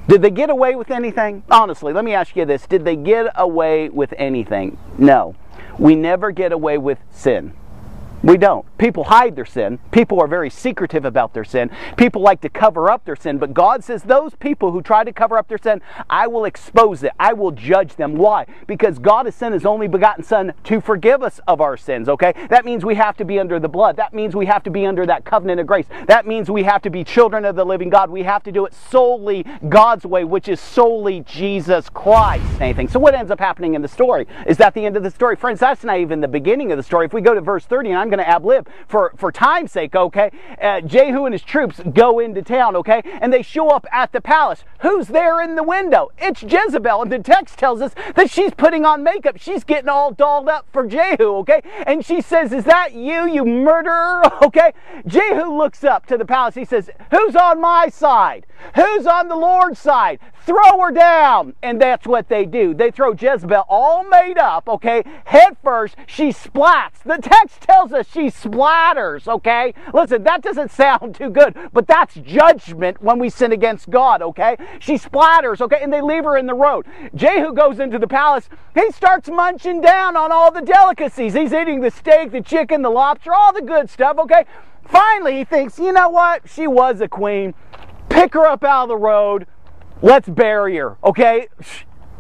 Did 0.08 0.22
they 0.22 0.30
get 0.30 0.50
away 0.50 0.74
with 0.74 0.90
anything? 0.90 1.44
Honestly, 1.50 1.92
let 1.92 2.04
me 2.04 2.14
ask 2.14 2.34
you 2.34 2.44
this. 2.44 2.66
Did 2.66 2.84
they 2.84 2.96
get 2.96 3.32
away 3.36 3.90
with 3.90 4.12
anything? 4.16 4.78
No. 4.98 5.36
We 5.78 5.94
never 5.94 6.30
get 6.30 6.52
away 6.52 6.78
with 6.78 6.98
sin. 7.10 7.52
We 8.22 8.36
don't. 8.36 8.66
People 8.76 9.04
hide 9.04 9.34
their 9.34 9.46
sin. 9.46 9.78
People 9.92 10.20
are 10.20 10.26
very 10.26 10.50
secretive 10.50 11.06
about 11.06 11.32
their 11.32 11.44
sin. 11.44 11.70
People 11.96 12.20
like 12.20 12.42
to 12.42 12.50
cover 12.50 12.90
up 12.90 13.06
their 13.06 13.16
sin. 13.16 13.38
But 13.38 13.54
God 13.54 13.82
says, 13.82 14.02
those 14.02 14.34
people 14.34 14.72
who 14.72 14.82
try 14.82 15.04
to 15.04 15.12
cover 15.12 15.38
up 15.38 15.48
their 15.48 15.58
sin, 15.58 15.80
I 16.08 16.26
will 16.26 16.44
expose 16.44 17.02
it. 17.02 17.12
I 17.18 17.32
will 17.32 17.50
judge 17.50 17.96
them. 17.96 18.16
Why? 18.16 18.44
Because 18.66 18.98
God 18.98 19.24
has 19.24 19.34
sent 19.34 19.54
His 19.54 19.64
only 19.64 19.88
begotten 19.88 20.22
Son 20.22 20.52
to 20.64 20.80
forgive 20.82 21.22
us 21.22 21.40
of 21.48 21.62
our 21.62 21.78
sins, 21.78 22.10
okay? 22.10 22.34
That 22.50 22.66
means 22.66 22.84
we 22.84 22.94
have 22.96 23.16
to 23.16 23.24
be 23.24 23.38
under 23.38 23.58
the 23.58 23.68
blood. 23.68 23.96
That 23.96 24.12
means 24.12 24.36
we 24.36 24.46
have 24.46 24.62
to 24.64 24.70
be 24.70 24.84
under 24.84 25.06
that 25.06 25.24
covenant 25.24 25.60
of 25.60 25.66
grace. 25.66 25.86
That 26.06 26.26
means 26.26 26.50
we 26.50 26.62
have 26.64 26.82
to 26.82 26.90
be 26.90 27.04
children 27.04 27.46
of 27.46 27.56
the 27.56 27.64
living 27.64 27.88
God. 27.88 28.10
We 28.10 28.22
have 28.24 28.42
to 28.42 28.52
do 28.52 28.66
it 28.66 28.74
solely 28.74 29.46
God's 29.68 30.04
way, 30.04 30.24
which 30.24 30.48
is 30.48 30.60
solely 30.60 31.20
Jesus 31.20 31.88
Christ. 31.88 32.60
Anything. 32.60 32.88
So, 32.88 32.98
what 32.98 33.14
ends 33.14 33.30
up 33.30 33.38
happening 33.38 33.74
in 33.74 33.82
the 33.82 33.88
story? 33.88 34.26
Is 34.46 34.58
that 34.58 34.74
the 34.74 34.84
end 34.84 34.96
of 34.98 35.02
the 35.02 35.10
story? 35.10 35.36
Friends, 35.36 35.60
that's 35.60 35.84
not 35.84 35.98
even 35.98 36.20
the 36.20 36.28
beginning 36.28 36.70
of 36.70 36.76
the 36.76 36.82
story. 36.82 37.06
If 37.06 37.14
we 37.14 37.22
go 37.22 37.32
to 37.32 37.40
verse 37.40 37.64
30, 37.64 37.90
and 37.90 38.09
Going 38.10 38.18
to 38.18 38.28
ab 38.28 38.44
lib 38.44 38.68
for, 38.88 39.12
for 39.16 39.30
time's 39.30 39.72
sake, 39.72 39.94
okay? 39.94 40.30
Uh, 40.60 40.80
Jehu 40.80 41.24
and 41.24 41.32
his 41.32 41.42
troops 41.42 41.80
go 41.92 42.18
into 42.18 42.42
town, 42.42 42.76
okay? 42.76 43.02
And 43.04 43.32
they 43.32 43.42
show 43.42 43.68
up 43.68 43.86
at 43.92 44.12
the 44.12 44.20
palace. 44.20 44.64
Who's 44.80 45.08
there 45.08 45.40
in 45.40 45.54
the 45.54 45.62
window? 45.62 46.10
It's 46.18 46.42
Jezebel. 46.42 47.02
And 47.02 47.12
the 47.12 47.18
text 47.20 47.58
tells 47.58 47.80
us 47.80 47.94
that 48.14 48.30
she's 48.30 48.52
putting 48.52 48.84
on 48.84 49.02
makeup. 49.02 49.36
She's 49.38 49.62
getting 49.62 49.88
all 49.88 50.10
dolled 50.10 50.48
up 50.48 50.66
for 50.72 50.86
Jehu, 50.86 51.36
okay? 51.38 51.62
And 51.86 52.04
she 52.04 52.20
says, 52.20 52.52
Is 52.52 52.64
that 52.64 52.94
you, 52.94 53.26
you 53.26 53.44
murderer? 53.44 54.22
Okay? 54.50 54.72
Jehu 55.06 55.56
looks 55.56 55.84
up 55.84 56.06
to 56.06 56.16
the 56.16 56.24
palace. 56.24 56.54
He 56.54 56.64
says, 56.64 56.90
Who's 57.10 57.36
on 57.36 57.60
my 57.60 57.88
side? 57.88 58.46
Who's 58.74 59.06
on 59.06 59.28
the 59.28 59.36
Lord's 59.36 59.78
side? 59.78 60.18
Throw 60.46 60.80
her 60.80 60.90
down. 60.90 61.54
And 61.62 61.80
that's 61.80 62.06
what 62.06 62.28
they 62.28 62.46
do. 62.46 62.74
They 62.74 62.90
throw 62.90 63.12
Jezebel 63.12 63.64
all 63.68 64.04
made 64.04 64.38
up, 64.38 64.68
okay? 64.68 65.02
Head 65.24 65.56
first. 65.62 65.96
She 66.06 66.30
splats. 66.30 67.02
The 67.04 67.18
text 67.18 67.60
tells 67.60 67.92
us 67.92 67.99
she 68.06 68.26
splatters, 68.26 69.26
okay? 69.28 69.74
Listen, 69.92 70.22
that 70.24 70.42
doesn't 70.42 70.70
sound 70.70 71.14
too 71.14 71.30
good, 71.30 71.56
but 71.72 71.86
that's 71.86 72.14
judgment 72.14 73.00
when 73.02 73.18
we 73.18 73.28
sin 73.30 73.52
against 73.52 73.90
God, 73.90 74.22
okay? 74.22 74.56
She 74.78 74.94
splatters, 74.94 75.60
okay? 75.60 75.80
And 75.82 75.92
they 75.92 76.00
leave 76.00 76.24
her 76.24 76.36
in 76.36 76.46
the 76.46 76.54
road. 76.54 76.86
Jehu 77.14 77.52
goes 77.52 77.80
into 77.80 77.98
the 77.98 78.08
palace. 78.08 78.48
He 78.74 78.90
starts 78.92 79.28
munching 79.28 79.80
down 79.80 80.16
on 80.16 80.32
all 80.32 80.50
the 80.50 80.62
delicacies. 80.62 81.34
He's 81.34 81.52
eating 81.52 81.80
the 81.80 81.90
steak, 81.90 82.32
the 82.32 82.40
chicken, 82.40 82.82
the 82.82 82.90
lobster, 82.90 83.32
all 83.32 83.52
the 83.52 83.62
good 83.62 83.90
stuff, 83.90 84.18
okay? 84.18 84.44
Finally, 84.84 85.38
he 85.38 85.44
thinks, 85.44 85.78
you 85.78 85.92
know 85.92 86.08
what? 86.08 86.48
She 86.48 86.66
was 86.66 87.00
a 87.00 87.08
queen. 87.08 87.54
Pick 88.08 88.34
her 88.34 88.46
up 88.46 88.64
out 88.64 88.84
of 88.84 88.88
the 88.88 88.96
road 88.96 89.46
Let's 90.02 90.28
bury 90.28 90.76
her, 90.76 90.96
okay? 91.04 91.48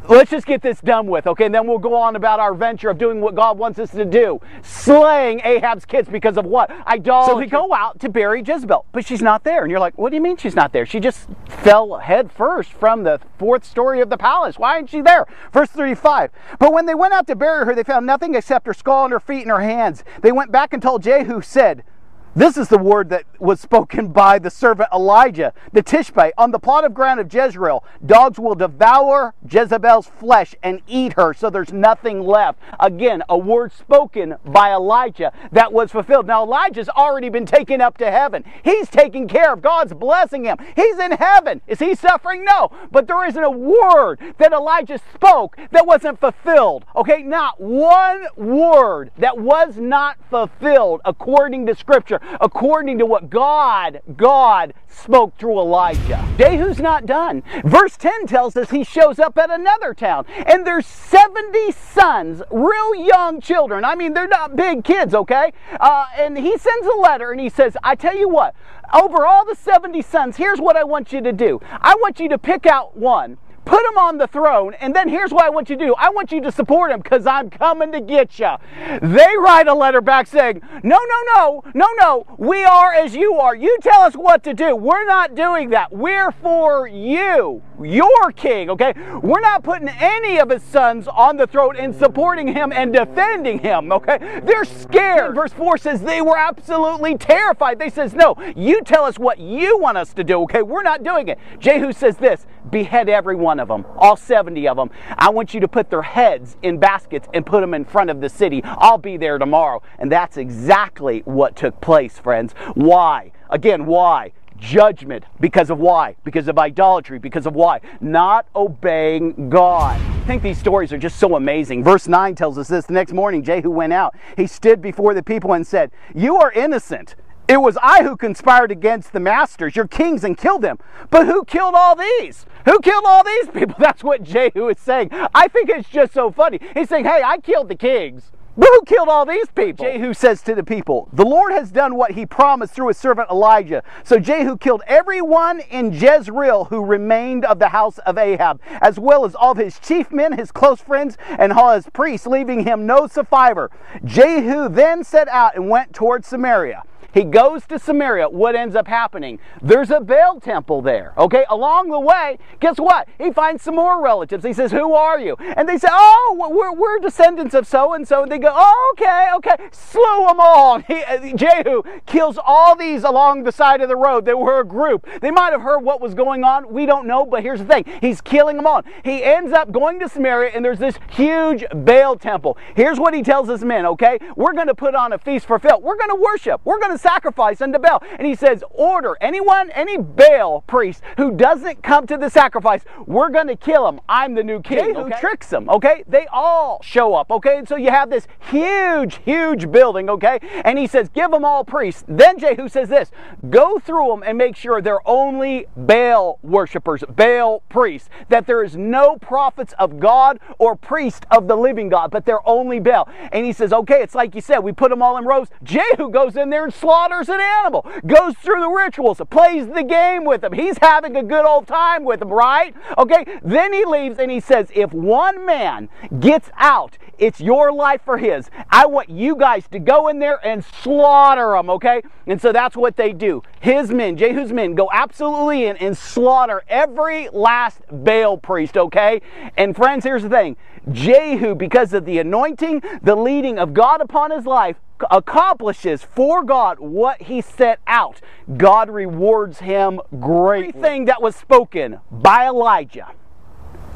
Let's 0.08 0.30
just 0.30 0.46
get 0.46 0.60
this 0.60 0.80
done 0.80 1.06
with, 1.06 1.26
okay? 1.26 1.46
And 1.46 1.54
then 1.54 1.66
we'll 1.66 1.78
go 1.78 1.94
on 1.94 2.16
about 2.16 2.40
our 2.40 2.52
venture 2.54 2.90
of 2.90 2.98
doing 2.98 3.20
what 3.20 3.34
God 3.34 3.58
wants 3.58 3.78
us 3.78 3.90
to 3.92 4.04
do. 4.04 4.40
Slaying 4.62 5.40
Ahab's 5.44 5.84
kids 5.84 6.08
because 6.08 6.36
of 6.36 6.44
what? 6.44 6.70
Idolatry. 6.86 7.32
So 7.32 7.38
we 7.38 7.46
go 7.46 7.72
out 7.72 8.00
to 8.00 8.08
bury 8.08 8.42
Jezebel, 8.42 8.86
but 8.92 9.06
she's 9.06 9.22
not 9.22 9.44
there. 9.44 9.62
And 9.62 9.70
you're 9.70 9.78
like, 9.78 9.96
what 9.96 10.10
do 10.10 10.16
you 10.16 10.22
mean 10.22 10.36
she's 10.36 10.56
not 10.56 10.72
there? 10.72 10.84
She 10.84 10.98
just 10.98 11.28
fell 11.46 11.98
head 11.98 12.32
first 12.32 12.72
from 12.72 13.04
the 13.04 13.20
fourth 13.38 13.64
story 13.64 14.00
of 14.00 14.10
the 14.10 14.16
palace. 14.16 14.58
Why 14.58 14.76
isn't 14.76 14.88
she 14.88 15.00
there? 15.00 15.26
Verse 15.52 15.68
35. 15.68 16.30
But 16.58 16.72
when 16.72 16.86
they 16.86 16.94
went 16.94 17.12
out 17.12 17.26
to 17.28 17.36
bury 17.36 17.64
her, 17.66 17.74
they 17.74 17.84
found 17.84 18.06
nothing 18.06 18.34
except 18.34 18.66
her 18.66 18.74
skull 18.74 19.04
and 19.04 19.12
her 19.12 19.20
feet 19.20 19.42
and 19.42 19.50
her 19.50 19.60
hands. 19.60 20.02
They 20.22 20.32
went 20.32 20.50
back 20.50 20.72
and 20.72 20.82
told 20.82 21.02
Jehu, 21.02 21.40
said, 21.40 21.84
this 22.34 22.56
is 22.56 22.68
the 22.68 22.78
word 22.78 23.08
that 23.10 23.24
was 23.40 23.60
spoken 23.60 24.08
by 24.08 24.38
the 24.38 24.50
servant 24.50 24.88
Elijah, 24.92 25.52
the 25.72 25.82
Tishbe. 25.82 26.30
On 26.38 26.52
the 26.52 26.58
plot 26.60 26.84
of 26.84 26.94
ground 26.94 27.18
of 27.18 27.32
Jezreel, 27.32 27.82
dogs 28.04 28.38
will 28.38 28.54
devour 28.54 29.34
Jezebel's 29.50 30.06
flesh 30.06 30.54
and 30.62 30.80
eat 30.86 31.14
her, 31.14 31.34
so 31.34 31.50
there's 31.50 31.72
nothing 31.72 32.20
left. 32.20 32.60
Again, 32.78 33.24
a 33.28 33.36
word 33.36 33.72
spoken 33.72 34.36
by 34.44 34.72
Elijah 34.72 35.32
that 35.50 35.72
was 35.72 35.90
fulfilled. 35.90 36.26
Now, 36.26 36.44
Elijah's 36.44 36.88
already 36.88 37.30
been 37.30 37.46
taken 37.46 37.80
up 37.80 37.98
to 37.98 38.10
heaven. 38.10 38.44
He's 38.62 38.88
taken 38.88 39.26
care 39.26 39.52
of. 39.52 39.62
God's 39.62 39.94
blessing 39.94 40.44
him. 40.44 40.56
He's 40.76 40.98
in 40.98 41.12
heaven. 41.12 41.60
Is 41.66 41.80
he 41.80 41.94
suffering? 41.94 42.44
No. 42.44 42.70
But 42.92 43.08
there 43.08 43.24
isn't 43.24 43.42
a 43.42 43.50
word 43.50 44.20
that 44.38 44.52
Elijah 44.52 45.00
spoke 45.14 45.56
that 45.72 45.86
wasn't 45.86 46.20
fulfilled. 46.20 46.84
Okay, 46.94 47.22
not 47.22 47.60
one 47.60 48.26
word 48.36 49.10
that 49.18 49.38
was 49.38 49.76
not 49.76 50.16
fulfilled 50.30 51.00
according 51.04 51.66
to 51.66 51.74
Scripture. 51.74 52.19
According 52.40 52.98
to 52.98 53.06
what 53.06 53.30
God, 53.30 54.00
God 54.16 54.74
spoke 54.88 55.36
through 55.38 55.58
Elijah. 55.58 56.26
Jehu's 56.38 56.78
not 56.78 57.06
done. 57.06 57.42
Verse 57.64 57.96
10 57.96 58.26
tells 58.26 58.56
us 58.56 58.70
he 58.70 58.84
shows 58.84 59.18
up 59.18 59.36
at 59.38 59.50
another 59.50 59.94
town, 59.94 60.26
and 60.46 60.66
there's 60.66 60.86
70 60.86 61.72
sons, 61.72 62.42
real 62.50 62.94
young 62.94 63.40
children. 63.40 63.84
I 63.84 63.94
mean, 63.94 64.14
they're 64.14 64.28
not 64.28 64.56
big 64.56 64.84
kids, 64.84 65.14
okay? 65.14 65.52
Uh, 65.78 66.06
and 66.16 66.36
he 66.36 66.56
sends 66.56 66.86
a 66.86 66.98
letter 67.00 67.30
and 67.30 67.40
he 67.40 67.48
says, 67.48 67.76
I 67.82 67.94
tell 67.94 68.16
you 68.16 68.28
what, 68.28 68.54
over 68.92 69.26
all 69.26 69.44
the 69.44 69.54
70 69.54 70.02
sons, 70.02 70.36
here's 70.36 70.60
what 70.60 70.76
I 70.76 70.84
want 70.84 71.12
you 71.12 71.20
to 71.20 71.32
do. 71.32 71.60
I 71.80 71.94
want 71.96 72.20
you 72.20 72.28
to 72.28 72.38
pick 72.38 72.66
out 72.66 72.96
one 72.96 73.38
put 73.70 73.86
him 73.86 73.98
on 73.98 74.18
the 74.18 74.26
throne, 74.26 74.74
and 74.80 74.94
then 74.96 75.08
here's 75.08 75.30
what 75.30 75.44
I 75.44 75.48
want 75.48 75.70
you 75.70 75.76
to 75.76 75.84
do. 75.86 75.94
I 75.96 76.10
want 76.10 76.32
you 76.32 76.40
to 76.40 76.50
support 76.50 76.90
him 76.90 77.00
because 77.00 77.24
I'm 77.24 77.48
coming 77.50 77.92
to 77.92 78.00
get 78.00 78.36
you. 78.40 78.56
They 79.00 79.28
write 79.38 79.68
a 79.68 79.74
letter 79.74 80.00
back 80.00 80.26
saying, 80.26 80.60
No, 80.82 80.98
no, 80.98 81.22
no, 81.36 81.62
no, 81.74 81.86
no. 81.96 82.26
We 82.36 82.64
are 82.64 82.92
as 82.92 83.14
you 83.14 83.34
are. 83.34 83.54
You 83.54 83.78
tell 83.80 84.00
us 84.00 84.14
what 84.14 84.42
to 84.42 84.54
do. 84.54 84.74
We're 84.74 85.04
not 85.04 85.36
doing 85.36 85.70
that. 85.70 85.92
We're 85.92 86.32
for 86.32 86.88
you, 86.88 87.62
your 87.80 88.32
king, 88.32 88.70
okay? 88.70 88.92
We're 89.22 89.40
not 89.40 89.62
putting 89.62 89.88
any 89.88 90.38
of 90.38 90.50
his 90.50 90.64
sons 90.64 91.06
on 91.06 91.36
the 91.36 91.46
throne 91.46 91.76
and 91.76 91.94
supporting 91.94 92.48
him 92.48 92.72
and 92.72 92.92
defending 92.92 93.60
him, 93.60 93.92
okay? 93.92 94.40
They're 94.42 94.64
scared. 94.64 95.36
Verse 95.36 95.52
4 95.52 95.78
says 95.78 96.00
they 96.00 96.22
were 96.22 96.36
absolutely 96.36 97.16
terrified. 97.16 97.78
They 97.78 97.90
says, 97.90 98.14
No, 98.14 98.34
you 98.56 98.82
tell 98.82 99.04
us 99.04 99.16
what 99.16 99.38
you 99.38 99.78
want 99.78 99.96
us 99.96 100.12
to 100.14 100.24
do, 100.24 100.42
okay? 100.42 100.62
We're 100.62 100.82
not 100.82 101.04
doing 101.04 101.28
it. 101.28 101.38
Jehu 101.60 101.92
says 101.92 102.16
this 102.16 102.46
behead 102.70 103.08
every 103.08 103.36
one 103.36 103.60
of 103.60 103.68
them, 103.68 103.86
all 103.96 104.16
70 104.16 104.68
of 104.68 104.76
them. 104.76 104.90
I 105.16 105.30
want 105.30 105.54
you 105.54 105.60
to 105.60 105.68
put 105.68 105.90
their 105.90 106.02
heads 106.02 106.56
in 106.62 106.78
baskets 106.78 107.28
and 107.32 107.44
put 107.44 107.60
them 107.60 107.74
in 107.74 107.84
front 107.84 108.10
of 108.10 108.20
the 108.20 108.28
city. 108.28 108.62
I'll 108.64 108.98
be 108.98 109.16
there 109.16 109.38
tomorrow. 109.38 109.82
And 109.98 110.10
that's 110.10 110.36
exactly 110.36 111.20
what 111.24 111.56
took 111.56 111.80
place, 111.80 112.18
friends. 112.18 112.52
Why? 112.74 113.32
Again, 113.50 113.86
why? 113.86 114.32
Judgment. 114.58 115.24
Because 115.40 115.70
of 115.70 115.78
why? 115.78 116.16
Because 116.24 116.48
of 116.48 116.58
idolatry. 116.58 117.18
Because 117.18 117.46
of 117.46 117.54
why? 117.54 117.80
Not 118.00 118.46
obeying 118.54 119.48
God. 119.48 120.00
I 120.00 120.24
think 120.26 120.42
these 120.42 120.58
stories 120.58 120.92
are 120.92 120.98
just 120.98 121.18
so 121.18 121.34
amazing. 121.34 121.82
Verse 121.82 122.06
9 122.06 122.34
tells 122.34 122.58
us 122.58 122.68
this. 122.68 122.86
The 122.86 122.92
next 122.92 123.12
morning, 123.12 123.42
Jehu 123.42 123.70
went 123.70 123.92
out. 123.92 124.14
He 124.36 124.46
stood 124.46 124.82
before 124.82 125.14
the 125.14 125.22
people 125.22 125.54
and 125.54 125.66
said, 125.66 125.90
You 126.14 126.36
are 126.36 126.52
innocent. 126.52 127.16
It 127.50 127.60
was 127.60 127.76
I 127.82 128.04
who 128.04 128.16
conspired 128.16 128.70
against 128.70 129.12
the 129.12 129.18
masters, 129.18 129.74
your 129.74 129.88
kings, 129.88 130.22
and 130.22 130.38
killed 130.38 130.62
them. 130.62 130.78
But 131.10 131.26
who 131.26 131.44
killed 131.44 131.74
all 131.74 131.96
these? 131.96 132.46
Who 132.66 132.78
killed 132.80 133.04
all 133.06 133.24
these 133.24 133.48
people? 133.48 133.76
That's 133.78 134.04
what 134.04 134.22
Jehu 134.22 134.68
is 134.68 134.78
saying. 134.78 135.10
I 135.34 135.48
think 135.48 135.68
it's 135.68 135.88
just 135.88 136.12
so 136.12 136.30
funny. 136.30 136.60
He's 136.74 136.88
saying, 136.88 137.04
hey, 137.04 137.22
I 137.24 137.38
killed 137.38 137.68
the 137.68 137.76
kings. 137.76 138.30
But 138.56 138.68
who 138.68 138.82
killed 138.84 139.08
all 139.08 139.24
these 139.24 139.46
people? 139.54 139.86
Jehu 139.86 140.12
says 140.12 140.42
to 140.42 140.54
the 140.54 140.64
people, 140.64 141.08
The 141.12 141.24
Lord 141.24 141.52
has 141.52 141.70
done 141.70 141.94
what 141.94 142.10
he 142.10 142.26
promised 142.26 142.74
through 142.74 142.88
his 142.88 142.98
servant 142.98 143.30
Elijah. 143.30 143.82
So 144.04 144.18
Jehu 144.18 144.58
killed 144.58 144.82
everyone 144.86 145.60
in 145.60 145.92
Jezreel 145.92 146.64
who 146.64 146.84
remained 146.84 147.44
of 147.44 147.58
the 147.58 147.68
house 147.68 147.98
of 147.98 148.18
Ahab, 148.18 148.60
as 148.82 148.98
well 148.98 149.24
as 149.24 149.34
all 149.34 149.52
of 149.52 149.56
his 149.56 149.78
chief 149.78 150.10
men, 150.10 150.36
his 150.36 150.50
close 150.52 150.80
friends, 150.80 151.16
and 151.38 151.52
all 151.52 151.74
his 151.74 151.88
priests, 151.92 152.26
leaving 152.26 152.64
him 152.64 152.86
no 152.86 153.06
survivor. 153.06 153.70
Jehu 154.04 154.68
then 154.68 155.04
set 155.04 155.28
out 155.28 155.54
and 155.54 155.70
went 155.70 155.94
toward 155.94 156.24
Samaria. 156.24 156.82
He 157.12 157.24
goes 157.24 157.66
to 157.66 157.78
Samaria. 157.78 158.28
What 158.28 158.54
ends 158.54 158.76
up 158.76 158.86
happening? 158.86 159.38
There's 159.62 159.90
a 159.90 160.00
Baal 160.00 160.40
temple 160.40 160.82
there. 160.82 161.12
Okay, 161.18 161.44
along 161.48 161.90
the 161.90 162.00
way, 162.00 162.38
guess 162.60 162.78
what? 162.78 163.08
He 163.18 163.32
finds 163.32 163.62
some 163.62 163.74
more 163.74 164.02
relatives. 164.02 164.44
He 164.44 164.52
says, 164.52 164.70
Who 164.72 164.92
are 164.92 165.18
you? 165.18 165.36
And 165.38 165.68
they 165.68 165.78
say, 165.78 165.88
Oh, 165.90 166.48
we're, 166.50 166.72
we're 166.72 166.98
descendants 166.98 167.54
of 167.54 167.66
so 167.66 167.94
and 167.94 168.06
so. 168.06 168.22
And 168.22 168.32
they 168.32 168.38
go, 168.38 168.52
Oh, 168.52 168.94
okay, 168.94 169.28
okay. 169.36 169.56
Slew 169.72 170.26
them 170.26 170.40
all. 170.40 170.80
He, 170.90 171.04
uh, 171.04 171.36
Jehu 171.36 171.82
kills 172.06 172.36
all 172.44 172.74
these 172.74 173.04
along 173.04 173.44
the 173.44 173.52
side 173.52 173.80
of 173.80 173.88
the 173.88 173.96
road. 173.96 174.24
They 174.24 174.34
were 174.34 174.60
a 174.60 174.64
group. 174.64 175.06
They 175.20 175.30
might 175.30 175.52
have 175.52 175.62
heard 175.62 175.80
what 175.80 176.00
was 176.00 176.14
going 176.14 176.42
on. 176.42 176.72
We 176.72 176.84
don't 176.84 177.06
know, 177.06 177.24
but 177.24 177.42
here's 177.42 177.60
the 177.60 177.66
thing 177.66 177.84
He's 178.00 178.20
killing 178.20 178.56
them 178.56 178.66
all. 178.66 178.82
He 179.04 179.22
ends 179.22 179.52
up 179.52 179.70
going 179.70 180.00
to 180.00 180.08
Samaria, 180.08 180.50
and 180.52 180.64
there's 180.64 180.80
this 180.80 180.98
huge 181.10 181.64
Baal 181.72 182.16
temple. 182.16 182.56
Here's 182.74 182.98
what 182.98 183.14
he 183.14 183.22
tells 183.22 183.48
his 183.48 183.64
men, 183.64 183.86
okay? 183.86 184.18
We're 184.36 184.52
going 184.52 184.66
to 184.66 184.74
put 184.74 184.94
on 184.94 185.12
a 185.12 185.18
feast 185.18 185.46
for 185.46 185.58
Phil. 185.58 185.80
We're 185.80 185.96
going 185.96 186.10
to 186.10 186.16
worship. 186.16 186.60
We're 186.64 186.80
going 186.80 186.92
to 186.92 186.98
sacrifice 187.00 187.60
unto 187.60 187.78
Baal. 187.78 188.02
And 188.18 188.26
he 188.26 188.34
says, 188.34 188.62
Order 188.70 189.16
anyone, 189.20 189.70
any 189.70 189.96
Baal 189.96 190.62
priest 190.66 191.02
who 191.16 191.32
doesn't 191.32 191.82
come 191.82 192.06
to 192.06 192.16
the 192.16 192.28
sacrifice, 192.28 192.82
we're 193.06 193.30
going 193.30 193.48
to 193.48 193.56
kill 193.56 193.88
him. 193.88 194.00
I'm 194.08 194.34
the 194.34 194.44
new 194.44 194.60
king. 194.60 194.94
Who 194.94 195.10
tricks 195.10 195.48
them, 195.48 195.68
okay? 195.70 196.04
They 196.06 196.26
all 196.32 196.80
show 196.82 197.14
up, 197.14 197.30
okay? 197.30 197.58
And 197.58 197.68
so 197.68 197.76
you 197.76 197.90
have 197.90 198.10
this 198.10 198.26
huge, 198.50 199.20
huge 199.24 199.70
building, 199.70 200.10
okay? 200.10 200.38
And 200.64 200.78
he 200.78 200.86
says, 200.86 201.08
Give 201.08 201.30
them 201.30 201.44
all 201.44 201.64
priests. 201.64 202.04
Then 202.06 202.38
Jehu 202.38 202.68
says 202.68 202.88
this 202.88 203.10
Go 203.48 203.78
through 203.78 204.08
them 204.08 204.22
and 204.24 204.36
make 204.36 204.56
sure 204.56 204.80
they're 204.80 205.06
only 205.08 205.66
Baal 205.76 206.38
worshippers, 206.42 207.02
Baal 207.08 207.62
priests, 207.68 208.08
that 208.28 208.46
there 208.46 208.62
is 208.62 208.76
no 208.76 209.16
prophets 209.16 209.74
of 209.78 209.98
God 209.98 210.38
or 210.58 210.76
priest 210.76 211.26
of 211.30 211.48
the 211.48 211.56
living 211.56 211.88
God, 211.88 212.10
but 212.10 212.24
they're 212.24 212.46
only 212.48 212.80
Baal. 212.80 213.08
And 213.32 213.46
he 213.46 213.52
says, 213.52 213.72
Okay, 213.72 214.02
it's 214.02 214.14
like 214.14 214.34
you 214.34 214.40
said, 214.40 214.58
we 214.58 214.72
put 214.72 214.90
them 214.90 215.02
all 215.02 215.16
in 215.16 215.24
rows. 215.24 215.48
Jehu 215.62 216.10
goes 216.10 216.36
in 216.36 216.50
there 216.50 216.64
and 216.64 216.74
slaughters 216.90 217.28
an 217.28 217.38
animal, 217.38 217.88
goes 218.04 218.34
through 218.38 218.60
the 218.60 218.68
rituals, 218.68 219.22
plays 219.30 219.68
the 219.68 219.84
game 219.84 220.24
with 220.24 220.40
them. 220.40 220.52
He's 220.52 220.76
having 220.78 221.14
a 221.14 221.22
good 221.22 221.44
old 221.44 221.68
time 221.68 222.02
with 222.02 222.18
them, 222.18 222.30
right? 222.30 222.74
Okay, 222.98 223.38
then 223.44 223.72
he 223.72 223.84
leaves 223.84 224.18
and 224.18 224.28
he 224.28 224.40
says, 224.40 224.72
If 224.74 224.92
one 224.92 225.46
man 225.46 225.88
gets 226.18 226.50
out, 226.56 226.98
it's 227.20 227.40
your 227.40 227.70
life 227.70 228.00
for 228.04 228.18
his. 228.18 228.50
I 228.70 228.86
want 228.86 229.10
you 229.10 229.36
guys 229.36 229.68
to 229.68 229.78
go 229.78 230.08
in 230.08 230.18
there 230.18 230.44
and 230.44 230.64
slaughter 230.64 231.52
them, 231.52 231.68
okay? 231.70 232.02
And 232.26 232.40
so 232.40 232.50
that's 232.50 232.76
what 232.76 232.96
they 232.96 233.12
do. 233.12 233.42
His 233.60 233.90
men, 233.90 234.16
Jehu's 234.16 234.52
men, 234.52 234.74
go 234.74 234.88
absolutely 234.92 235.66
in 235.66 235.76
and 235.76 235.96
slaughter 235.96 236.62
every 236.68 237.28
last 237.28 237.82
Baal 237.90 238.38
priest, 238.38 238.76
okay? 238.76 239.20
And 239.56 239.76
friends, 239.76 240.04
here's 240.04 240.22
the 240.22 240.30
thing 240.30 240.56
Jehu, 240.90 241.54
because 241.54 241.92
of 241.92 242.06
the 242.06 242.18
anointing, 242.18 242.82
the 243.02 243.14
leading 243.14 243.58
of 243.58 243.74
God 243.74 244.00
upon 244.00 244.30
his 244.30 244.46
life, 244.46 244.76
accomplishes 245.10 246.02
for 246.02 246.42
God 246.42 246.80
what 246.80 247.22
he 247.22 247.40
set 247.40 247.80
out. 247.86 248.20
God 248.56 248.90
rewards 248.90 249.60
him 249.60 250.00
greatly. 250.18 250.68
Everything 250.68 251.04
that 251.06 251.22
was 251.22 251.36
spoken 251.36 252.00
by 252.10 252.46
Elijah 252.46 253.12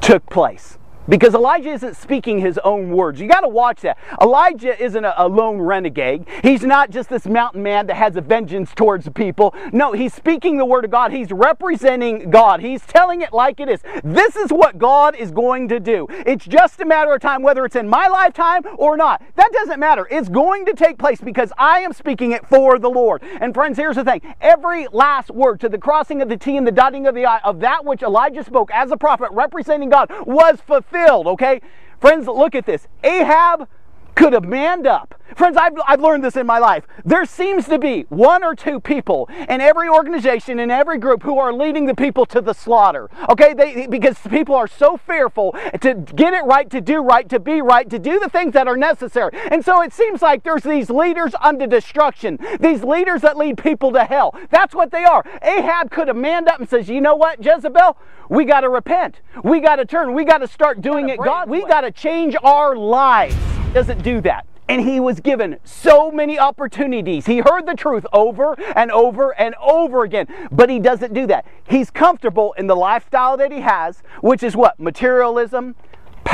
took 0.00 0.26
place. 0.26 0.78
Because 1.06 1.34
Elijah 1.34 1.70
isn't 1.70 1.96
speaking 1.96 2.38
his 2.38 2.58
own 2.64 2.90
words. 2.90 3.20
You 3.20 3.28
got 3.28 3.40
to 3.40 3.48
watch 3.48 3.82
that. 3.82 3.98
Elijah 4.22 4.82
isn't 4.82 5.04
a, 5.04 5.14
a, 5.22 5.28
lone 5.28 5.58
renegade. 5.58 6.26
He's 6.42 6.62
not 6.62 6.90
just 6.90 7.10
this 7.10 7.26
mountain 7.26 7.62
man 7.62 7.86
that 7.88 7.96
has 7.96 8.16
a 8.16 8.22
vengeance 8.22 8.72
towards 8.74 9.08
people. 9.10 9.54
No, 9.72 9.92
he's 9.92 10.14
speaking 10.14 10.56
the 10.56 10.64
word 10.64 10.84
of 10.84 10.90
God. 10.90 11.12
He's 11.12 11.30
representing 11.30 12.30
God. 12.30 12.60
He's 12.60 12.80
telling 12.82 13.20
it 13.20 13.34
like 13.34 13.60
it 13.60 13.68
is. 13.68 13.80
This 14.02 14.34
is 14.34 14.50
what 14.50 14.78
God 14.78 15.14
is 15.14 15.30
going 15.30 15.68
to 15.68 15.78
do. 15.78 16.06
It's 16.10 16.46
just 16.46 16.80
a 16.80 16.86
matter 16.86 17.12
of 17.12 17.20
time, 17.20 17.42
whether 17.42 17.66
it's 17.66 17.76
in 17.76 17.88
my 17.88 18.06
lifetime 18.06 18.62
or 18.78 18.96
not. 18.96 19.22
That 19.36 19.50
doesn't 19.52 19.80
matter. 19.80 20.08
It's 20.10 20.30
going 20.30 20.64
to 20.66 20.72
take 20.72 20.98
place 20.98 21.20
because 21.20 21.52
I 21.58 21.80
am 21.80 21.92
speaking 21.92 22.32
it 22.32 22.46
for 22.46 22.78
the 22.78 22.88
Lord. 22.88 23.22
And 23.40 23.52
friends, 23.52 23.76
here's 23.76 23.96
the 23.96 24.04
thing 24.04 24.22
every 24.40 24.88
last 24.88 25.30
word 25.30 25.60
to 25.60 25.68
the 25.68 25.78
crossing 25.78 26.22
of 26.22 26.30
the 26.30 26.36
T 26.38 26.56
and 26.56 26.66
the 26.66 26.72
dotting 26.72 27.06
of 27.06 27.14
the 27.14 27.26
I 27.26 27.40
of 27.40 27.60
that 27.60 27.84
which 27.84 28.02
Elijah 28.02 28.42
spoke 28.42 28.70
as 28.72 28.90
a 28.90 28.96
prophet 28.96 29.30
representing 29.32 29.90
God 29.90 30.10
was 30.26 30.60
fulfilled 30.60 30.93
okay? 31.28 31.60
Friends, 32.00 32.26
look 32.26 32.54
at 32.54 32.66
this. 32.66 32.86
Ahab 33.02 33.68
could 34.14 34.32
have 34.32 34.44
manned 34.44 34.86
up. 34.86 35.14
Friends, 35.36 35.56
I've, 35.56 35.72
I've 35.88 36.00
learned 36.00 36.22
this 36.22 36.36
in 36.36 36.46
my 36.46 36.58
life. 36.58 36.86
There 37.04 37.24
seems 37.24 37.66
to 37.66 37.78
be 37.78 38.02
one 38.08 38.44
or 38.44 38.54
two 38.54 38.78
people 38.78 39.28
in 39.48 39.60
every 39.60 39.88
organization, 39.88 40.60
in 40.60 40.70
every 40.70 40.98
group, 40.98 41.24
who 41.24 41.38
are 41.38 41.52
leading 41.52 41.86
the 41.86 41.94
people 41.94 42.24
to 42.26 42.40
the 42.40 42.52
slaughter. 42.52 43.10
Okay, 43.28 43.52
they, 43.52 43.86
because 43.88 44.16
people 44.30 44.54
are 44.54 44.68
so 44.68 44.96
fearful 44.96 45.56
to 45.80 45.94
get 45.94 46.34
it 46.34 46.44
right, 46.44 46.70
to 46.70 46.80
do 46.80 47.02
right, 47.02 47.28
to 47.28 47.40
be 47.40 47.60
right, 47.62 47.90
to 47.90 47.98
do 47.98 48.20
the 48.20 48.28
things 48.28 48.52
that 48.52 48.68
are 48.68 48.76
necessary. 48.76 49.36
And 49.50 49.64
so 49.64 49.82
it 49.82 49.92
seems 49.92 50.22
like 50.22 50.44
there's 50.44 50.62
these 50.62 50.88
leaders 50.88 51.34
unto 51.40 51.66
destruction, 51.66 52.38
these 52.60 52.84
leaders 52.84 53.22
that 53.22 53.36
lead 53.36 53.58
people 53.58 53.92
to 53.92 54.04
hell. 54.04 54.38
That's 54.50 54.74
what 54.74 54.92
they 54.92 55.04
are. 55.04 55.24
Ahab 55.42 55.90
could 55.90 56.08
have 56.08 56.16
manned 56.16 56.48
up 56.48 56.60
and 56.60 56.68
says, 56.68 56.88
you 56.88 57.00
know 57.00 57.16
what, 57.16 57.44
Jezebel? 57.44 57.96
We 58.28 58.44
got 58.44 58.60
to 58.60 58.68
repent. 58.68 59.20
We 59.42 59.60
got 59.60 59.76
to 59.76 59.84
turn. 59.84 60.14
We 60.14 60.24
got 60.24 60.38
to 60.38 60.48
start 60.48 60.80
doing 60.80 61.08
it 61.08 61.18
God. 61.18 61.48
We 61.48 61.66
got 61.66 61.80
to 61.80 61.90
change 61.90 62.36
our 62.42 62.76
lives 62.76 63.53
doesn't 63.74 64.02
do 64.02 64.20
that. 64.22 64.46
And 64.66 64.80
he 64.80 64.98
was 64.98 65.20
given 65.20 65.58
so 65.64 66.10
many 66.10 66.38
opportunities. 66.38 67.26
He 67.26 67.38
heard 67.38 67.66
the 67.66 67.74
truth 67.74 68.06
over 68.14 68.54
and 68.74 68.90
over 68.90 69.38
and 69.38 69.54
over 69.60 70.04
again, 70.04 70.26
but 70.50 70.70
he 70.70 70.78
doesn't 70.78 71.12
do 71.12 71.26
that. 71.26 71.44
He's 71.68 71.90
comfortable 71.90 72.54
in 72.54 72.66
the 72.66 72.76
lifestyle 72.76 73.36
that 73.36 73.52
he 73.52 73.60
has, 73.60 74.02
which 74.22 74.42
is 74.42 74.56
what? 74.56 74.80
Materialism, 74.80 75.74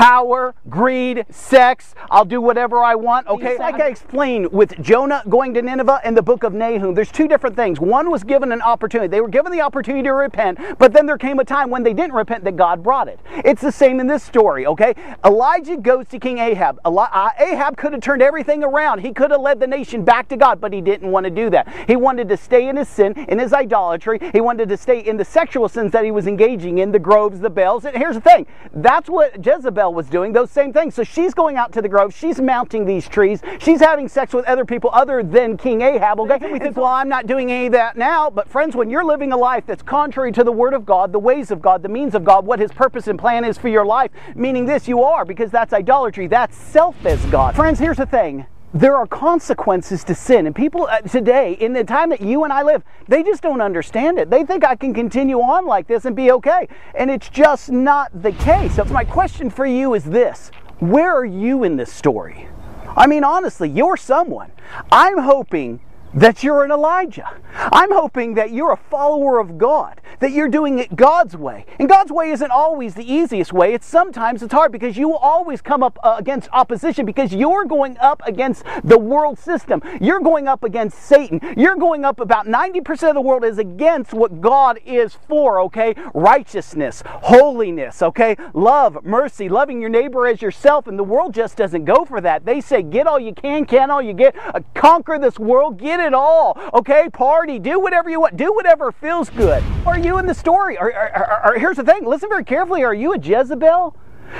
power, 0.00 0.54
greed, 0.70 1.26
sex. 1.28 1.94
I'll 2.10 2.24
do 2.24 2.40
whatever 2.40 2.82
I 2.82 2.94
want. 2.94 3.26
Okay, 3.26 3.58
like 3.58 3.74
I 3.74 3.88
explained 3.88 4.50
with 4.50 4.80
Jonah 4.80 5.22
going 5.28 5.52
to 5.52 5.60
Nineveh 5.60 6.00
and 6.02 6.16
the 6.16 6.22
book 6.22 6.42
of 6.42 6.54
Nahum, 6.54 6.94
there's 6.94 7.12
two 7.12 7.28
different 7.28 7.54
things. 7.54 7.78
One 7.78 8.10
was 8.10 8.24
given 8.24 8.50
an 8.50 8.62
opportunity. 8.62 9.08
They 9.08 9.20
were 9.20 9.28
given 9.28 9.52
the 9.52 9.60
opportunity 9.60 10.02
to 10.04 10.14
repent, 10.14 10.58
but 10.78 10.94
then 10.94 11.04
there 11.04 11.18
came 11.18 11.38
a 11.38 11.44
time 11.44 11.68
when 11.68 11.82
they 11.82 11.92
didn't 11.92 12.14
repent 12.14 12.44
that 12.44 12.56
God 12.56 12.82
brought 12.82 13.08
it. 13.08 13.20
It's 13.44 13.60
the 13.60 13.70
same 13.70 14.00
in 14.00 14.06
this 14.06 14.22
story, 14.22 14.64
okay? 14.66 14.94
Elijah 15.22 15.76
goes 15.76 16.08
to 16.08 16.18
King 16.18 16.38
Ahab. 16.38 16.80
Uh, 16.82 17.30
Ahab 17.38 17.76
could 17.76 17.92
have 17.92 18.00
turned 18.00 18.22
everything 18.22 18.64
around. 18.64 19.00
He 19.00 19.12
could 19.12 19.30
have 19.30 19.42
led 19.42 19.60
the 19.60 19.66
nation 19.66 20.02
back 20.02 20.28
to 20.28 20.36
God, 20.38 20.62
but 20.62 20.72
he 20.72 20.80
didn't 20.80 21.10
want 21.10 21.24
to 21.24 21.30
do 21.30 21.50
that. 21.50 21.68
He 21.86 21.96
wanted 21.96 22.26
to 22.30 22.38
stay 22.38 22.68
in 22.68 22.76
his 22.76 22.88
sin, 22.88 23.12
in 23.28 23.38
his 23.38 23.52
idolatry. 23.52 24.18
He 24.32 24.40
wanted 24.40 24.70
to 24.70 24.78
stay 24.78 25.00
in 25.00 25.18
the 25.18 25.26
sexual 25.26 25.68
sins 25.68 25.92
that 25.92 26.06
he 26.06 26.10
was 26.10 26.26
engaging 26.26 26.78
in, 26.78 26.90
the 26.90 26.98
groves, 26.98 27.40
the 27.40 27.50
bells. 27.50 27.84
And 27.84 27.94
here's 27.94 28.14
the 28.14 28.22
thing. 28.22 28.46
That's 28.72 29.10
what 29.10 29.44
Jezebel 29.44 29.89
was 29.94 30.08
doing, 30.08 30.32
those 30.32 30.50
same 30.50 30.72
things. 30.72 30.94
So 30.94 31.04
she's 31.04 31.34
going 31.34 31.56
out 31.56 31.72
to 31.72 31.82
the 31.82 31.88
grove. 31.88 32.14
She's 32.14 32.40
mounting 32.40 32.84
these 32.84 33.08
trees. 33.08 33.40
She's 33.58 33.80
having 33.80 34.08
sex 34.08 34.32
with 34.32 34.44
other 34.46 34.64
people 34.64 34.90
other 34.92 35.22
than 35.22 35.56
King 35.56 35.82
Ahab, 35.82 36.20
okay? 36.20 36.50
We 36.50 36.58
think, 36.58 36.76
well, 36.76 36.86
I'm 36.86 37.08
not 37.08 37.26
doing 37.26 37.50
any 37.50 37.66
of 37.66 37.72
that 37.72 37.96
now. 37.96 38.30
But 38.30 38.48
friends, 38.48 38.76
when 38.76 38.90
you're 38.90 39.04
living 39.04 39.32
a 39.32 39.36
life 39.36 39.64
that's 39.66 39.82
contrary 39.82 40.32
to 40.32 40.44
the 40.44 40.52
Word 40.52 40.74
of 40.74 40.84
God, 40.86 41.12
the 41.12 41.18
ways 41.18 41.50
of 41.50 41.60
God, 41.60 41.82
the 41.82 41.88
means 41.88 42.14
of 42.14 42.24
God, 42.24 42.46
what 42.46 42.58
His 42.58 42.72
purpose 42.72 43.06
and 43.08 43.18
plan 43.18 43.44
is 43.44 43.58
for 43.58 43.68
your 43.68 43.84
life, 43.84 44.10
meaning 44.34 44.66
this, 44.66 44.88
you 44.88 45.02
are, 45.02 45.24
because 45.24 45.50
that's 45.50 45.72
idolatry. 45.72 46.26
That's 46.26 46.56
self 46.56 46.96
as 47.04 47.24
God. 47.26 47.56
Friends, 47.56 47.78
here's 47.78 47.96
the 47.96 48.06
thing 48.06 48.46
there 48.72 48.96
are 48.96 49.06
consequences 49.06 50.04
to 50.04 50.14
sin. 50.14 50.46
And 50.46 50.54
people 50.54 50.86
uh, 50.86 51.00
today, 51.00 51.54
in 51.54 51.72
the 51.72 51.84
time 51.84 52.10
that 52.10 52.20
you 52.20 52.44
and 52.44 52.52
I 52.52 52.62
live, 52.62 52.82
they 53.08 53.22
just 53.22 53.42
don't 53.42 53.60
understand 53.60 54.18
it. 54.18 54.30
They 54.30 54.44
think 54.44 54.64
I 54.64 54.76
can 54.76 54.94
continue 54.94 55.40
on 55.40 55.66
like 55.66 55.86
this 55.86 56.04
and 56.04 56.14
be 56.14 56.30
okay. 56.32 56.68
And 56.94 57.10
it's 57.10 57.28
just 57.28 57.70
not 57.70 58.10
the 58.22 58.32
case. 58.32 58.76
So, 58.76 58.84
my 58.84 59.04
question 59.04 59.50
for 59.50 59.66
you 59.66 59.94
is 59.94 60.04
this 60.04 60.50
Where 60.78 61.14
are 61.14 61.24
you 61.24 61.64
in 61.64 61.76
this 61.76 61.92
story? 61.92 62.48
I 62.96 63.06
mean, 63.06 63.24
honestly, 63.24 63.68
you're 63.68 63.96
someone. 63.96 64.50
I'm 64.90 65.18
hoping 65.18 65.80
that 66.14 66.42
you're 66.42 66.64
an 66.64 66.70
Elijah. 66.70 67.28
I'm 67.54 67.92
hoping 67.92 68.34
that 68.34 68.52
you're 68.52 68.72
a 68.72 68.76
follower 68.76 69.38
of 69.38 69.58
God, 69.58 70.00
that 70.20 70.32
you're 70.32 70.48
doing 70.48 70.78
it 70.78 70.96
God's 70.96 71.36
way. 71.36 71.66
And 71.78 71.88
God's 71.88 72.10
way 72.10 72.30
isn't 72.30 72.50
always 72.50 72.94
the 72.94 73.10
easiest 73.10 73.52
way. 73.52 73.74
It's 73.74 73.86
sometimes 73.86 74.42
it's 74.42 74.52
hard 74.52 74.72
because 74.72 74.96
you 74.96 75.08
will 75.08 75.16
always 75.16 75.60
come 75.60 75.82
up 75.82 75.98
uh, 76.02 76.16
against 76.18 76.48
opposition 76.52 77.06
because 77.06 77.32
you're 77.32 77.64
going 77.64 77.96
up 77.98 78.22
against 78.26 78.64
the 78.82 78.98
world 78.98 79.38
system. 79.38 79.82
You're 80.00 80.20
going 80.20 80.48
up 80.48 80.64
against 80.64 80.98
Satan. 80.98 81.40
You're 81.56 81.76
going 81.76 82.04
up 82.04 82.20
about 82.20 82.46
90% 82.46 83.08
of 83.08 83.14
the 83.14 83.20
world 83.20 83.44
is 83.44 83.58
against 83.58 84.12
what 84.12 84.40
God 84.40 84.78
is 84.84 85.14
for, 85.28 85.60
okay? 85.60 85.94
Righteousness, 86.14 87.02
holiness, 87.06 88.02
okay? 88.02 88.36
Love, 88.54 89.04
mercy, 89.04 89.48
loving 89.48 89.80
your 89.80 89.90
neighbor 89.90 90.26
as 90.26 90.42
yourself. 90.42 90.86
And 90.86 90.98
the 90.98 91.04
world 91.04 91.34
just 91.34 91.56
doesn't 91.56 91.84
go 91.84 92.04
for 92.04 92.20
that. 92.20 92.44
They 92.44 92.60
say, 92.60 92.82
get 92.82 93.06
all 93.06 93.20
you 93.20 93.34
can, 93.34 93.64
can 93.64 93.90
all 93.90 94.02
you 94.02 94.12
get, 94.12 94.34
uh, 94.54 94.60
conquer 94.74 95.18
this 95.18 95.38
world, 95.38 95.78
get 95.78 95.99
it 96.00 96.14
all. 96.14 96.58
Okay, 96.74 97.08
party, 97.12 97.58
do 97.58 97.78
whatever 97.78 98.10
you 98.10 98.20
want, 98.20 98.36
do 98.36 98.52
whatever 98.52 98.92
feels 98.92 99.30
good. 99.30 99.62
Are 99.86 99.98
you 99.98 100.18
in 100.18 100.26
the 100.26 100.34
story? 100.34 100.76
Are, 100.78 100.92
are, 100.92 101.26
are, 101.44 101.58
here's 101.58 101.76
the 101.76 101.84
thing 101.84 102.04
listen 102.04 102.28
very 102.28 102.44
carefully. 102.44 102.82
Are 102.84 102.94
you 102.94 103.12
a 103.12 103.18
Jezebel 103.18 103.96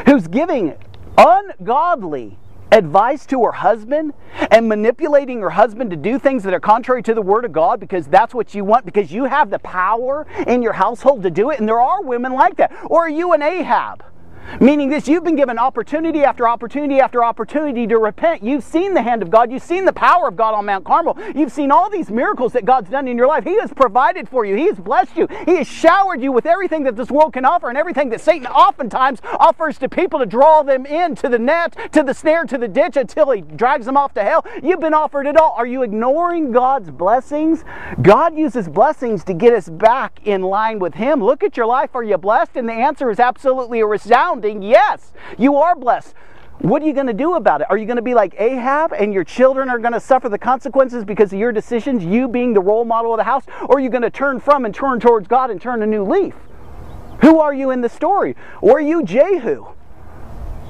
who's 0.07 0.27
giving 0.27 0.77
ungodly 1.18 2.38
advice 2.73 3.27
to 3.27 3.44
her 3.44 3.53
husband 3.53 4.12
and 4.51 4.68
manipulating 4.68 5.40
her 5.40 5.51
husband 5.51 5.90
to 5.90 5.96
do 5.96 6.18
things 6.18 6.42
that 6.44 6.55
are 6.55 6.61
contrary 6.61 7.03
to 7.03 7.14
the 7.14 7.23
word 7.23 7.44
of 7.44 7.53
God 7.53 7.81
because 7.81 8.07
that's 8.07 8.33
what 8.33 8.55
you 8.55 8.64
want 8.64 8.85
because 8.85 9.11
you 9.11 9.25
have 9.25 9.51
the 9.51 9.59
power 9.59 10.27
in 10.46 10.62
your 10.62 10.73
household 10.73 11.23
to 11.25 11.31
do 11.31 11.51
it 11.51 11.59
and 11.59 11.68
there 11.68 11.81
are 11.81 12.03
women 12.03 12.33
like 12.33 12.57
that 12.57 12.73
or 12.87 13.07
are 13.07 13.11
you 13.11 13.33
an 13.33 13.42
Ahab 13.42 14.05
Meaning 14.61 14.88
this, 14.88 15.07
you've 15.07 15.24
been 15.24 15.37
given 15.37 15.59
opportunity 15.59 16.24
after 16.24 16.48
opportunity 16.48 17.00
after 17.00 17.22
opportunity 17.22 17.87
to 17.87 17.98
repent. 17.98 18.42
You've 18.42 18.64
seen 18.64 18.94
the 18.94 19.03
hand 19.03 19.22
of 19.22 19.31
God. 19.31 19.53
You've 19.53 19.62
seen 19.62 19.85
the 19.85 19.92
power 19.92 20.29
of 20.29 20.37
God 20.37 20.55
on 20.55 20.66
Mount 20.66 20.85
Carmel. 20.85 21.16
You've 21.35 21.53
seen 21.53 21.70
all 21.70 21.90
these 21.90 22.11
miracles 22.11 22.53
that 22.55 22.64
God's 22.64 22.90
done 22.90 23.07
in 23.07 23.16
your 23.16 23.26
life. 23.26 23.44
He 23.44 23.61
has 23.61 23.72
provided 23.72 24.29
for 24.29 24.44
you. 24.44 24.57
He 24.57 24.66
has 24.66 24.79
blessed 24.79 25.16
you. 25.16 25.29
He 25.44 25.57
has 25.57 25.66
showered 25.66 26.22
you 26.22 26.33
with 26.33 26.46
everything 26.46 26.83
that 26.85 26.96
this 26.96 27.11
world 27.11 27.33
can 27.33 27.44
offer 27.44 27.68
and 27.68 27.79
everything 27.79 28.09
that 28.11 28.20
Satan 28.20 28.46
oftentimes 28.46 29.20
offers 29.38 29.79
to 29.79 29.88
people 29.88 30.18
to 30.18 30.26
draw 30.26 30.62
them 30.62 30.87
into 30.87 31.29
the 31.29 31.38
net, 31.38 31.76
to 31.92 32.03
the 32.03 32.14
snare, 32.14 32.44
to 32.44 32.59
the 32.59 32.68
ditch 32.68 32.96
until 32.96 33.31
he 33.31 33.42
drags 33.42 33.87
them 33.87 33.96
off 33.96 34.14
to 34.14 34.22
hell. 34.22 34.44
You've 34.62 34.81
been 34.81 34.94
offered 34.94 35.26
it 35.26 35.37
all. 35.37 35.55
Are 35.57 35.66
you 35.66 35.83
ignoring 35.83 36.53
God's 36.53 36.90
blessings? 36.90 37.64
God 38.03 38.37
uses 38.37 38.68
blessings 38.68 39.22
to 39.24 39.35
get 39.35 39.53
us 39.53 39.68
back 39.68 40.20
in 40.24 40.42
line 40.42 40.79
with 40.79 40.94
Him. 40.94 41.22
Look 41.22 41.42
at 41.42 41.57
your 41.57 41.66
life. 41.66 41.90
Are 41.94 42.03
you 42.03 42.16
blessed? 42.16 42.57
And 42.57 42.68
the 42.68 42.72
answer 42.72 43.11
is 43.11 43.20
absolutely 43.20 43.81
a 43.81 43.87
resounding 43.87 44.30
yes, 44.62 45.12
you 45.38 45.57
are 45.57 45.75
blessed. 45.75 46.14
What 46.61 46.83
are 46.83 46.87
you 46.87 46.93
going 46.93 47.07
to 47.07 47.14
do 47.14 47.35
about 47.35 47.62
it? 47.62 47.69
Are 47.71 47.79
you 47.79 47.87
going 47.87 47.97
to 47.97 48.03
be 48.03 48.12
like 48.12 48.35
Ahab 48.38 48.93
and 48.93 49.14
your 49.14 49.25
children 49.25 49.71
are 49.71 49.79
going 49.79 49.95
to 49.95 50.01
suffer 50.01 50.29
the 50.29 50.38
consequences 50.38 51.05
because 51.05 51.33
of 51.33 51.38
your 51.38 51.53
decisions, 51.53 52.05
you 52.05 52.29
being 52.29 52.53
the 52.53 52.61
role 52.61 52.85
model 52.85 53.14
of 53.14 53.19
the 53.19 53.25
house? 53.25 53.45
Or 53.62 53.79
are 53.79 53.81
you 53.81 53.88
going 53.88 54.03
to 54.03 54.11
turn 54.11 54.40
from 54.40 54.66
and 54.66 54.75
turn 54.75 55.01
towards 55.01 55.27
God 55.27 55.51
and 55.51 55.61
turn 55.61 55.83
a 55.83 55.87
new 55.87 56.05
leaf? 56.05 56.35
Who 57.23 57.38
are 57.38 57.55
you 57.55 57.71
in 57.71 57.81
the 57.81 57.88
story? 57.88 58.37
Or 58.61 58.79
are 58.79 58.81
you 58.81 59.03
Jehu? 59.03 59.69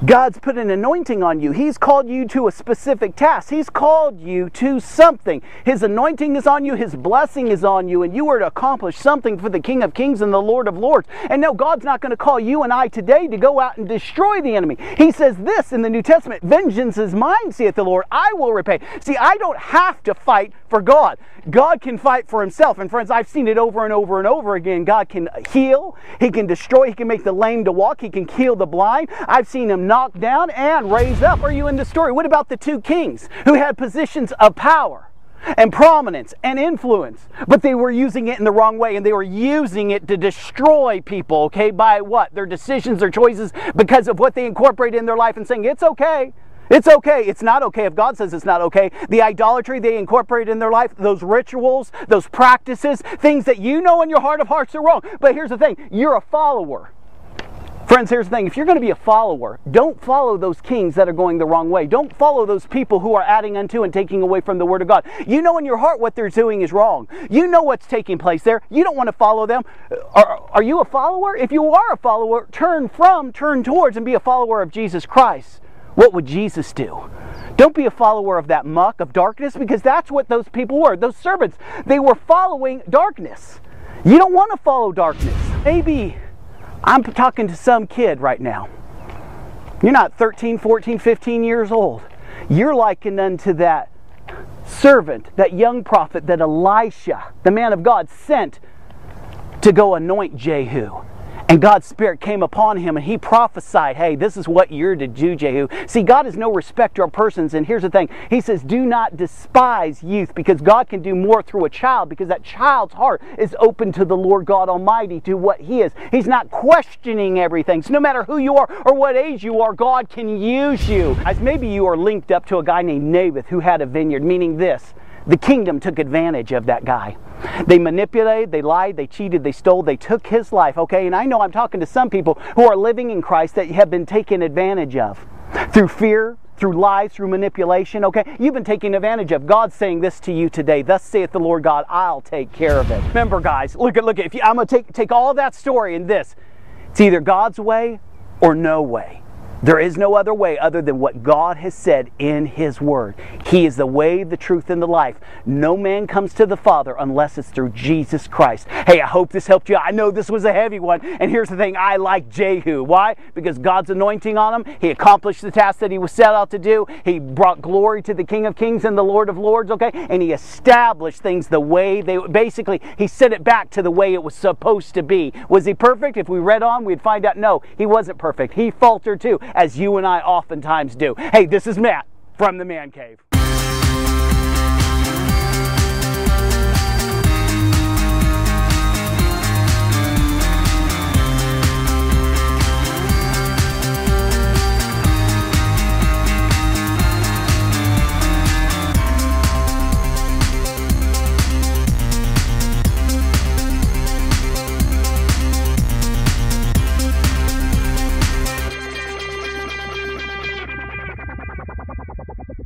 God's 0.03 0.39
put 0.39 0.57
an 0.57 0.71
anointing 0.71 1.21
on 1.21 1.41
you. 1.41 1.51
He's 1.51 1.77
called 1.77 2.09
you 2.09 2.27
to 2.29 2.47
a 2.47 2.51
specific 2.51 3.15
task. 3.15 3.51
He's 3.51 3.69
called 3.69 4.19
you 4.19 4.49
to 4.49 4.79
something. 4.79 5.43
His 5.63 5.83
anointing 5.83 6.35
is 6.35 6.47
on 6.47 6.65
you, 6.65 6.73
His 6.73 6.95
blessing 6.95 7.49
is 7.49 7.63
on 7.63 7.87
you, 7.87 8.01
and 8.01 8.15
you 8.15 8.27
are 8.29 8.39
to 8.39 8.47
accomplish 8.47 8.97
something 8.97 9.37
for 9.37 9.47
the 9.47 9.59
King 9.59 9.83
of 9.83 9.93
Kings 9.93 10.21
and 10.21 10.33
the 10.33 10.41
Lord 10.41 10.67
of 10.67 10.75
Lords. 10.75 11.07
And 11.29 11.39
no, 11.39 11.53
God's 11.53 11.85
not 11.85 12.01
going 12.01 12.09
to 12.09 12.17
call 12.17 12.39
you 12.39 12.63
and 12.63 12.73
I 12.73 12.87
today 12.87 13.27
to 13.27 13.37
go 13.37 13.59
out 13.59 13.77
and 13.77 13.87
destroy 13.87 14.41
the 14.41 14.55
enemy. 14.55 14.75
He 14.97 15.11
says 15.11 15.37
this 15.37 15.71
in 15.71 15.83
the 15.83 15.89
New 15.89 16.01
Testament 16.01 16.41
Vengeance 16.41 16.97
is 16.97 17.13
mine, 17.13 17.51
saith 17.51 17.75
the 17.75 17.85
Lord. 17.85 18.05
I 18.11 18.33
will 18.33 18.53
repay. 18.53 18.79
See, 19.01 19.17
I 19.17 19.37
don't 19.37 19.59
have 19.59 20.01
to 20.03 20.15
fight 20.15 20.51
for 20.67 20.81
God. 20.81 21.19
God 21.49 21.81
can 21.81 21.97
fight 21.97 22.27
for 22.27 22.41
Himself. 22.41 22.79
And 22.79 22.89
friends, 22.89 23.11
I've 23.11 23.27
seen 23.27 23.47
it 23.47 23.57
over 23.57 23.83
and 23.83 23.93
over 23.93 24.19
and 24.19 24.27
over 24.27 24.55
again. 24.55 24.83
God 24.83 25.09
can 25.09 25.27
heal, 25.51 25.95
He 26.19 26.31
can 26.31 26.47
destroy, 26.47 26.87
He 26.87 26.93
can 26.93 27.07
make 27.07 27.23
the 27.23 27.31
lame 27.31 27.65
to 27.65 27.71
walk, 27.71 28.01
He 28.01 28.09
can 28.09 28.27
heal 28.27 28.55
the 28.55 28.65
blind. 28.65 29.09
I've 29.27 29.47
seen 29.47 29.69
Him 29.69 29.87
knocked 29.91 30.21
down 30.21 30.49
and 30.51 30.89
raised 30.89 31.21
up. 31.21 31.43
Are 31.43 31.51
you 31.51 31.67
in 31.67 31.75
the 31.75 31.83
story? 31.83 32.13
What 32.13 32.25
about 32.25 32.47
the 32.47 32.55
two 32.55 32.79
kings 32.79 33.27
who 33.43 33.55
had 33.55 33.77
positions 33.77 34.31
of 34.39 34.55
power? 34.55 35.09
and 35.57 35.73
prominence 35.73 36.35
and 36.43 36.59
influence, 36.59 37.27
but 37.47 37.63
they 37.63 37.73
were 37.73 37.89
using 37.89 38.27
it 38.27 38.37
in 38.37 38.45
the 38.45 38.51
wrong 38.51 38.77
way 38.77 38.95
and 38.95 39.03
they 39.03 39.11
were 39.11 39.23
using 39.23 39.89
it 39.89 40.07
to 40.07 40.15
destroy 40.15 41.01
people, 41.01 41.45
okay, 41.45 41.71
by 41.71 41.99
what? 41.99 42.31
Their 42.35 42.45
decisions, 42.45 42.99
their 42.99 43.09
choices, 43.09 43.51
because 43.75 44.07
of 44.07 44.19
what 44.19 44.35
they 44.35 44.45
incorporate 44.45 44.93
in 44.93 45.07
their 45.07 45.17
life 45.17 45.37
and 45.37 45.47
saying, 45.47 45.65
it's 45.65 45.81
okay. 45.81 46.31
It's 46.69 46.87
okay. 46.87 47.25
It's 47.25 47.41
not 47.41 47.63
okay 47.63 47.85
if 47.85 47.95
God 47.95 48.17
says 48.17 48.35
it's 48.35 48.45
not 48.45 48.61
okay. 48.61 48.91
The 49.09 49.23
idolatry 49.23 49.79
they 49.79 49.97
incorporate 49.97 50.47
in 50.47 50.59
their 50.59 50.71
life, 50.71 50.91
those 50.95 51.23
rituals, 51.23 51.91
those 52.07 52.27
practices, 52.27 53.01
things 53.17 53.45
that 53.45 53.57
you 53.57 53.81
know 53.81 54.03
in 54.03 54.11
your 54.11 54.21
heart 54.21 54.41
of 54.41 54.47
hearts 54.47 54.75
are 54.75 54.83
wrong. 54.83 55.01
But 55.19 55.33
here's 55.33 55.49
the 55.49 55.57
thing 55.57 55.75
you're 55.91 56.15
a 56.15 56.21
follower. 56.21 56.91
Friends, 57.87 58.09
here's 58.09 58.29
the 58.29 58.35
thing. 58.35 58.47
If 58.47 58.55
you're 58.55 58.65
going 58.65 58.77
to 58.77 58.81
be 58.81 58.91
a 58.91 58.95
follower, 58.95 59.59
don't 59.69 60.01
follow 60.01 60.37
those 60.37 60.61
kings 60.61 60.95
that 60.95 61.09
are 61.09 61.13
going 61.13 61.37
the 61.37 61.45
wrong 61.45 61.69
way. 61.69 61.85
Don't 61.85 62.15
follow 62.15 62.45
those 62.45 62.65
people 62.65 63.01
who 63.01 63.15
are 63.15 63.21
adding 63.23 63.57
unto 63.57 63.83
and 63.83 63.91
taking 63.91 64.21
away 64.21 64.39
from 64.39 64.57
the 64.57 64.65
Word 64.65 64.81
of 64.81 64.87
God. 64.87 65.05
You 65.27 65.41
know 65.41 65.57
in 65.57 65.65
your 65.65 65.77
heart 65.77 65.99
what 65.99 66.15
they're 66.15 66.29
doing 66.29 66.61
is 66.61 66.71
wrong. 66.71 67.07
You 67.29 67.47
know 67.47 67.63
what's 67.63 67.85
taking 67.85 68.17
place 68.17 68.43
there. 68.43 68.61
You 68.69 68.83
don't 68.83 68.95
want 68.95 69.07
to 69.07 69.13
follow 69.13 69.45
them. 69.45 69.63
Are, 70.13 70.49
are 70.51 70.63
you 70.63 70.79
a 70.79 70.85
follower? 70.85 71.35
If 71.35 71.51
you 71.51 71.69
are 71.69 71.93
a 71.93 71.97
follower, 71.97 72.47
turn 72.51 72.87
from, 72.87 73.33
turn 73.33 73.63
towards, 73.63 73.97
and 73.97 74.05
be 74.05 74.13
a 74.13 74.19
follower 74.19 74.61
of 74.61 74.71
Jesus 74.71 75.05
Christ. 75.05 75.59
What 75.95 76.13
would 76.13 76.25
Jesus 76.25 76.71
do? 76.71 77.09
Don't 77.57 77.75
be 77.75 77.85
a 77.85 77.91
follower 77.91 78.37
of 78.37 78.47
that 78.47 78.65
muck 78.65 79.01
of 79.01 79.11
darkness 79.11 79.57
because 79.57 79.81
that's 79.81 80.09
what 80.09 80.29
those 80.29 80.47
people 80.47 80.79
were. 80.79 80.95
Those 80.95 81.17
servants, 81.17 81.57
they 81.85 81.99
were 81.99 82.15
following 82.15 82.81
darkness. 82.89 83.59
You 84.05 84.17
don't 84.17 84.33
want 84.33 84.51
to 84.51 84.57
follow 84.57 84.93
darkness. 84.93 85.35
Maybe 85.65 86.15
I'm 86.83 87.03
talking 87.03 87.47
to 87.47 87.55
some 87.55 87.85
kid 87.85 88.21
right 88.21 88.41
now. 88.41 88.67
You're 89.83 89.91
not 89.91 90.17
13, 90.17 90.57
14, 90.57 90.99
15 90.99 91.43
years 91.43 91.71
old. 91.71 92.01
You're 92.49 92.75
likened 92.75 93.19
unto 93.19 93.53
that 93.53 93.89
servant, 94.65 95.27
that 95.35 95.53
young 95.53 95.83
prophet 95.83 96.27
that 96.27 96.41
Elisha, 96.41 97.33
the 97.43 97.51
man 97.51 97.73
of 97.73 97.83
God, 97.83 98.09
sent 98.09 98.59
to 99.61 99.71
go 99.71 99.95
anoint 99.95 100.35
Jehu. 100.35 101.03
And 101.51 101.59
God's 101.59 101.85
Spirit 101.85 102.21
came 102.21 102.43
upon 102.43 102.77
him 102.77 102.95
and 102.95 103.05
he 103.05 103.17
prophesied, 103.17 103.97
hey, 103.97 104.15
this 104.15 104.37
is 104.37 104.47
what 104.47 104.71
you're 104.71 104.95
to 104.95 105.05
do, 105.05 105.35
Jehu. 105.35 105.67
See, 105.85 106.01
God 106.01 106.25
is 106.25 106.37
no 106.37 106.49
respecter 106.49 107.03
of 107.03 107.11
persons. 107.11 107.53
And 107.53 107.67
here's 107.67 107.81
the 107.81 107.89
thing 107.89 108.07
He 108.29 108.39
says, 108.39 108.63
do 108.63 108.85
not 108.85 109.17
despise 109.17 110.01
youth 110.01 110.33
because 110.33 110.61
God 110.61 110.87
can 110.87 111.01
do 111.01 111.13
more 111.13 111.43
through 111.43 111.65
a 111.65 111.69
child 111.69 112.07
because 112.07 112.29
that 112.29 112.45
child's 112.45 112.93
heart 112.93 113.21
is 113.37 113.53
open 113.59 113.91
to 113.91 114.05
the 114.05 114.15
Lord 114.15 114.45
God 114.45 114.69
Almighty, 114.69 115.19
to 115.19 115.33
what 115.33 115.59
He 115.59 115.81
is. 115.81 115.91
He's 116.09 116.25
not 116.25 116.49
questioning 116.49 117.37
everything. 117.37 117.81
So 117.81 117.91
no 117.91 117.99
matter 117.99 118.23
who 118.23 118.37
you 118.37 118.55
are 118.55 118.71
or 118.85 118.93
what 118.93 119.17
age 119.17 119.43
you 119.43 119.59
are, 119.59 119.73
God 119.73 120.07
can 120.07 120.41
use 120.41 120.87
you. 120.87 121.17
As 121.25 121.41
maybe 121.41 121.67
you 121.67 121.85
are 121.85 121.97
linked 121.97 122.31
up 122.31 122.45
to 122.45 122.59
a 122.59 122.63
guy 122.63 122.81
named 122.81 123.11
Naboth 123.11 123.47
who 123.47 123.59
had 123.59 123.81
a 123.81 123.85
vineyard, 123.85 124.23
meaning 124.23 124.55
this 124.55 124.93
the 125.27 125.37
kingdom 125.37 125.79
took 125.79 125.99
advantage 125.99 126.51
of 126.51 126.65
that 126.65 126.85
guy. 126.85 127.17
They 127.65 127.79
manipulated, 127.79 128.51
they 128.51 128.61
lied, 128.61 128.97
they 128.97 129.07
cheated, 129.07 129.43
they 129.43 129.51
stole, 129.51 129.83
they 129.83 129.97
took 129.97 130.27
his 130.27 130.51
life, 130.51 130.77
okay? 130.77 131.05
And 131.05 131.15
I 131.15 131.25
know 131.25 131.41
I'm 131.41 131.51
talking 131.51 131.79
to 131.79 131.85
some 131.85 132.09
people 132.09 132.35
who 132.55 132.67
are 132.67 132.75
living 132.75 133.09
in 133.09 133.21
Christ 133.21 133.55
that 133.55 133.67
have 133.71 133.89
been 133.89 134.05
taken 134.05 134.41
advantage 134.41 134.95
of 134.95 135.25
through 135.73 135.87
fear, 135.87 136.37
through 136.57 136.73
lies, 136.73 137.11
through 137.11 137.27
manipulation, 137.27 138.05
okay? 138.05 138.23
You've 138.39 138.53
been 138.53 138.63
taken 138.63 138.93
advantage 138.93 139.31
of. 139.31 139.47
God's 139.47 139.75
saying 139.75 140.01
this 140.01 140.19
to 140.21 140.31
you 140.31 140.49
today. 140.49 140.83
Thus 140.83 141.03
saith 141.03 141.31
the 141.31 141.39
Lord 141.39 141.63
God, 141.63 141.85
I'll 141.89 142.21
take 142.21 142.51
care 142.51 142.79
of 142.79 142.91
it. 142.91 143.01
Remember, 143.07 143.39
guys, 143.39 143.75
look 143.75 143.97
at 143.97 144.03
look 144.03 144.19
at 144.19 144.27
if 144.27 144.35
you, 144.35 144.41
I'm 144.43 144.55
gonna 144.55 144.67
take 144.67 144.93
take 144.93 145.11
all 145.11 145.33
that 145.33 145.55
story 145.55 145.95
in 145.95 146.05
this. 146.05 146.35
It's 146.91 147.01
either 147.01 147.19
God's 147.19 147.59
way 147.59 147.99
or 148.41 148.53
no 148.53 148.81
way. 148.81 149.20
There 149.63 149.79
is 149.79 149.95
no 149.95 150.15
other 150.15 150.33
way 150.33 150.57
other 150.57 150.81
than 150.81 150.97
what 150.97 151.21
God 151.21 151.57
has 151.57 151.75
said 151.75 152.09
in 152.17 152.47
His 152.47 152.81
Word. 152.81 153.13
He 153.45 153.67
is 153.67 153.75
the 153.75 153.85
way, 153.85 154.23
the 154.23 154.35
truth, 154.35 154.71
and 154.71 154.81
the 154.81 154.87
life. 154.87 155.17
No 155.45 155.77
man 155.77 156.07
comes 156.07 156.33
to 156.35 156.47
the 156.47 156.57
Father 156.57 156.95
unless 156.97 157.37
it's 157.37 157.49
through 157.49 157.69
Jesus 157.69 158.27
Christ. 158.27 158.67
Hey, 158.87 159.01
I 159.01 159.05
hope 159.05 159.31
this 159.31 159.45
helped 159.45 159.69
you. 159.69 159.75
I 159.75 159.91
know 159.91 160.09
this 160.09 160.31
was 160.31 160.45
a 160.45 160.51
heavy 160.53 160.79
one. 160.79 161.05
And 161.05 161.29
here's 161.29 161.49
the 161.49 161.57
thing 161.57 161.77
I 161.77 161.97
like 161.97 162.27
Jehu. 162.27 162.81
Why? 162.83 163.15
Because 163.35 163.59
God's 163.59 163.91
anointing 163.91 164.35
on 164.35 164.61
him. 164.61 164.75
He 164.81 164.89
accomplished 164.89 165.41
the 165.41 165.51
task 165.51 165.77
that 165.79 165.91
he 165.91 165.99
was 165.99 166.11
set 166.11 166.33
out 166.33 166.49
to 166.51 166.59
do. 166.59 166.87
He 167.05 167.19
brought 167.19 167.61
glory 167.61 168.01
to 168.01 168.15
the 168.15 168.23
King 168.23 168.47
of 168.47 168.55
Kings 168.55 168.83
and 168.83 168.97
the 168.97 169.03
Lord 169.03 169.29
of 169.29 169.37
Lords, 169.37 169.69
okay? 169.69 169.91
And 169.93 170.23
he 170.23 170.31
established 170.31 171.21
things 171.21 171.49
the 171.49 171.59
way 171.59 172.01
they 172.01 172.17
basically, 172.17 172.81
he 172.97 173.05
set 173.05 173.31
it 173.31 173.43
back 173.43 173.69
to 173.71 173.83
the 173.83 173.91
way 173.91 174.15
it 174.15 174.23
was 174.23 174.33
supposed 174.33 174.95
to 174.95 175.03
be. 175.03 175.31
Was 175.49 175.65
he 175.65 175.75
perfect? 175.75 176.17
If 176.17 176.29
we 176.29 176.39
read 176.39 176.63
on, 176.63 176.83
we'd 176.83 177.01
find 177.01 177.25
out 177.25 177.37
no, 177.37 177.61
he 177.77 177.85
wasn't 177.85 178.17
perfect. 178.17 178.55
He 178.55 178.71
faltered 178.71 179.21
too 179.21 179.39
as 179.55 179.77
you 179.77 179.97
and 179.97 180.05
I 180.05 180.19
oftentimes 180.19 180.95
do. 180.95 181.15
Hey, 181.17 181.45
this 181.45 181.67
is 181.67 181.77
Matt 181.77 182.05
from 182.37 182.57
the 182.57 182.65
Man 182.65 182.91
Cave. 182.91 183.19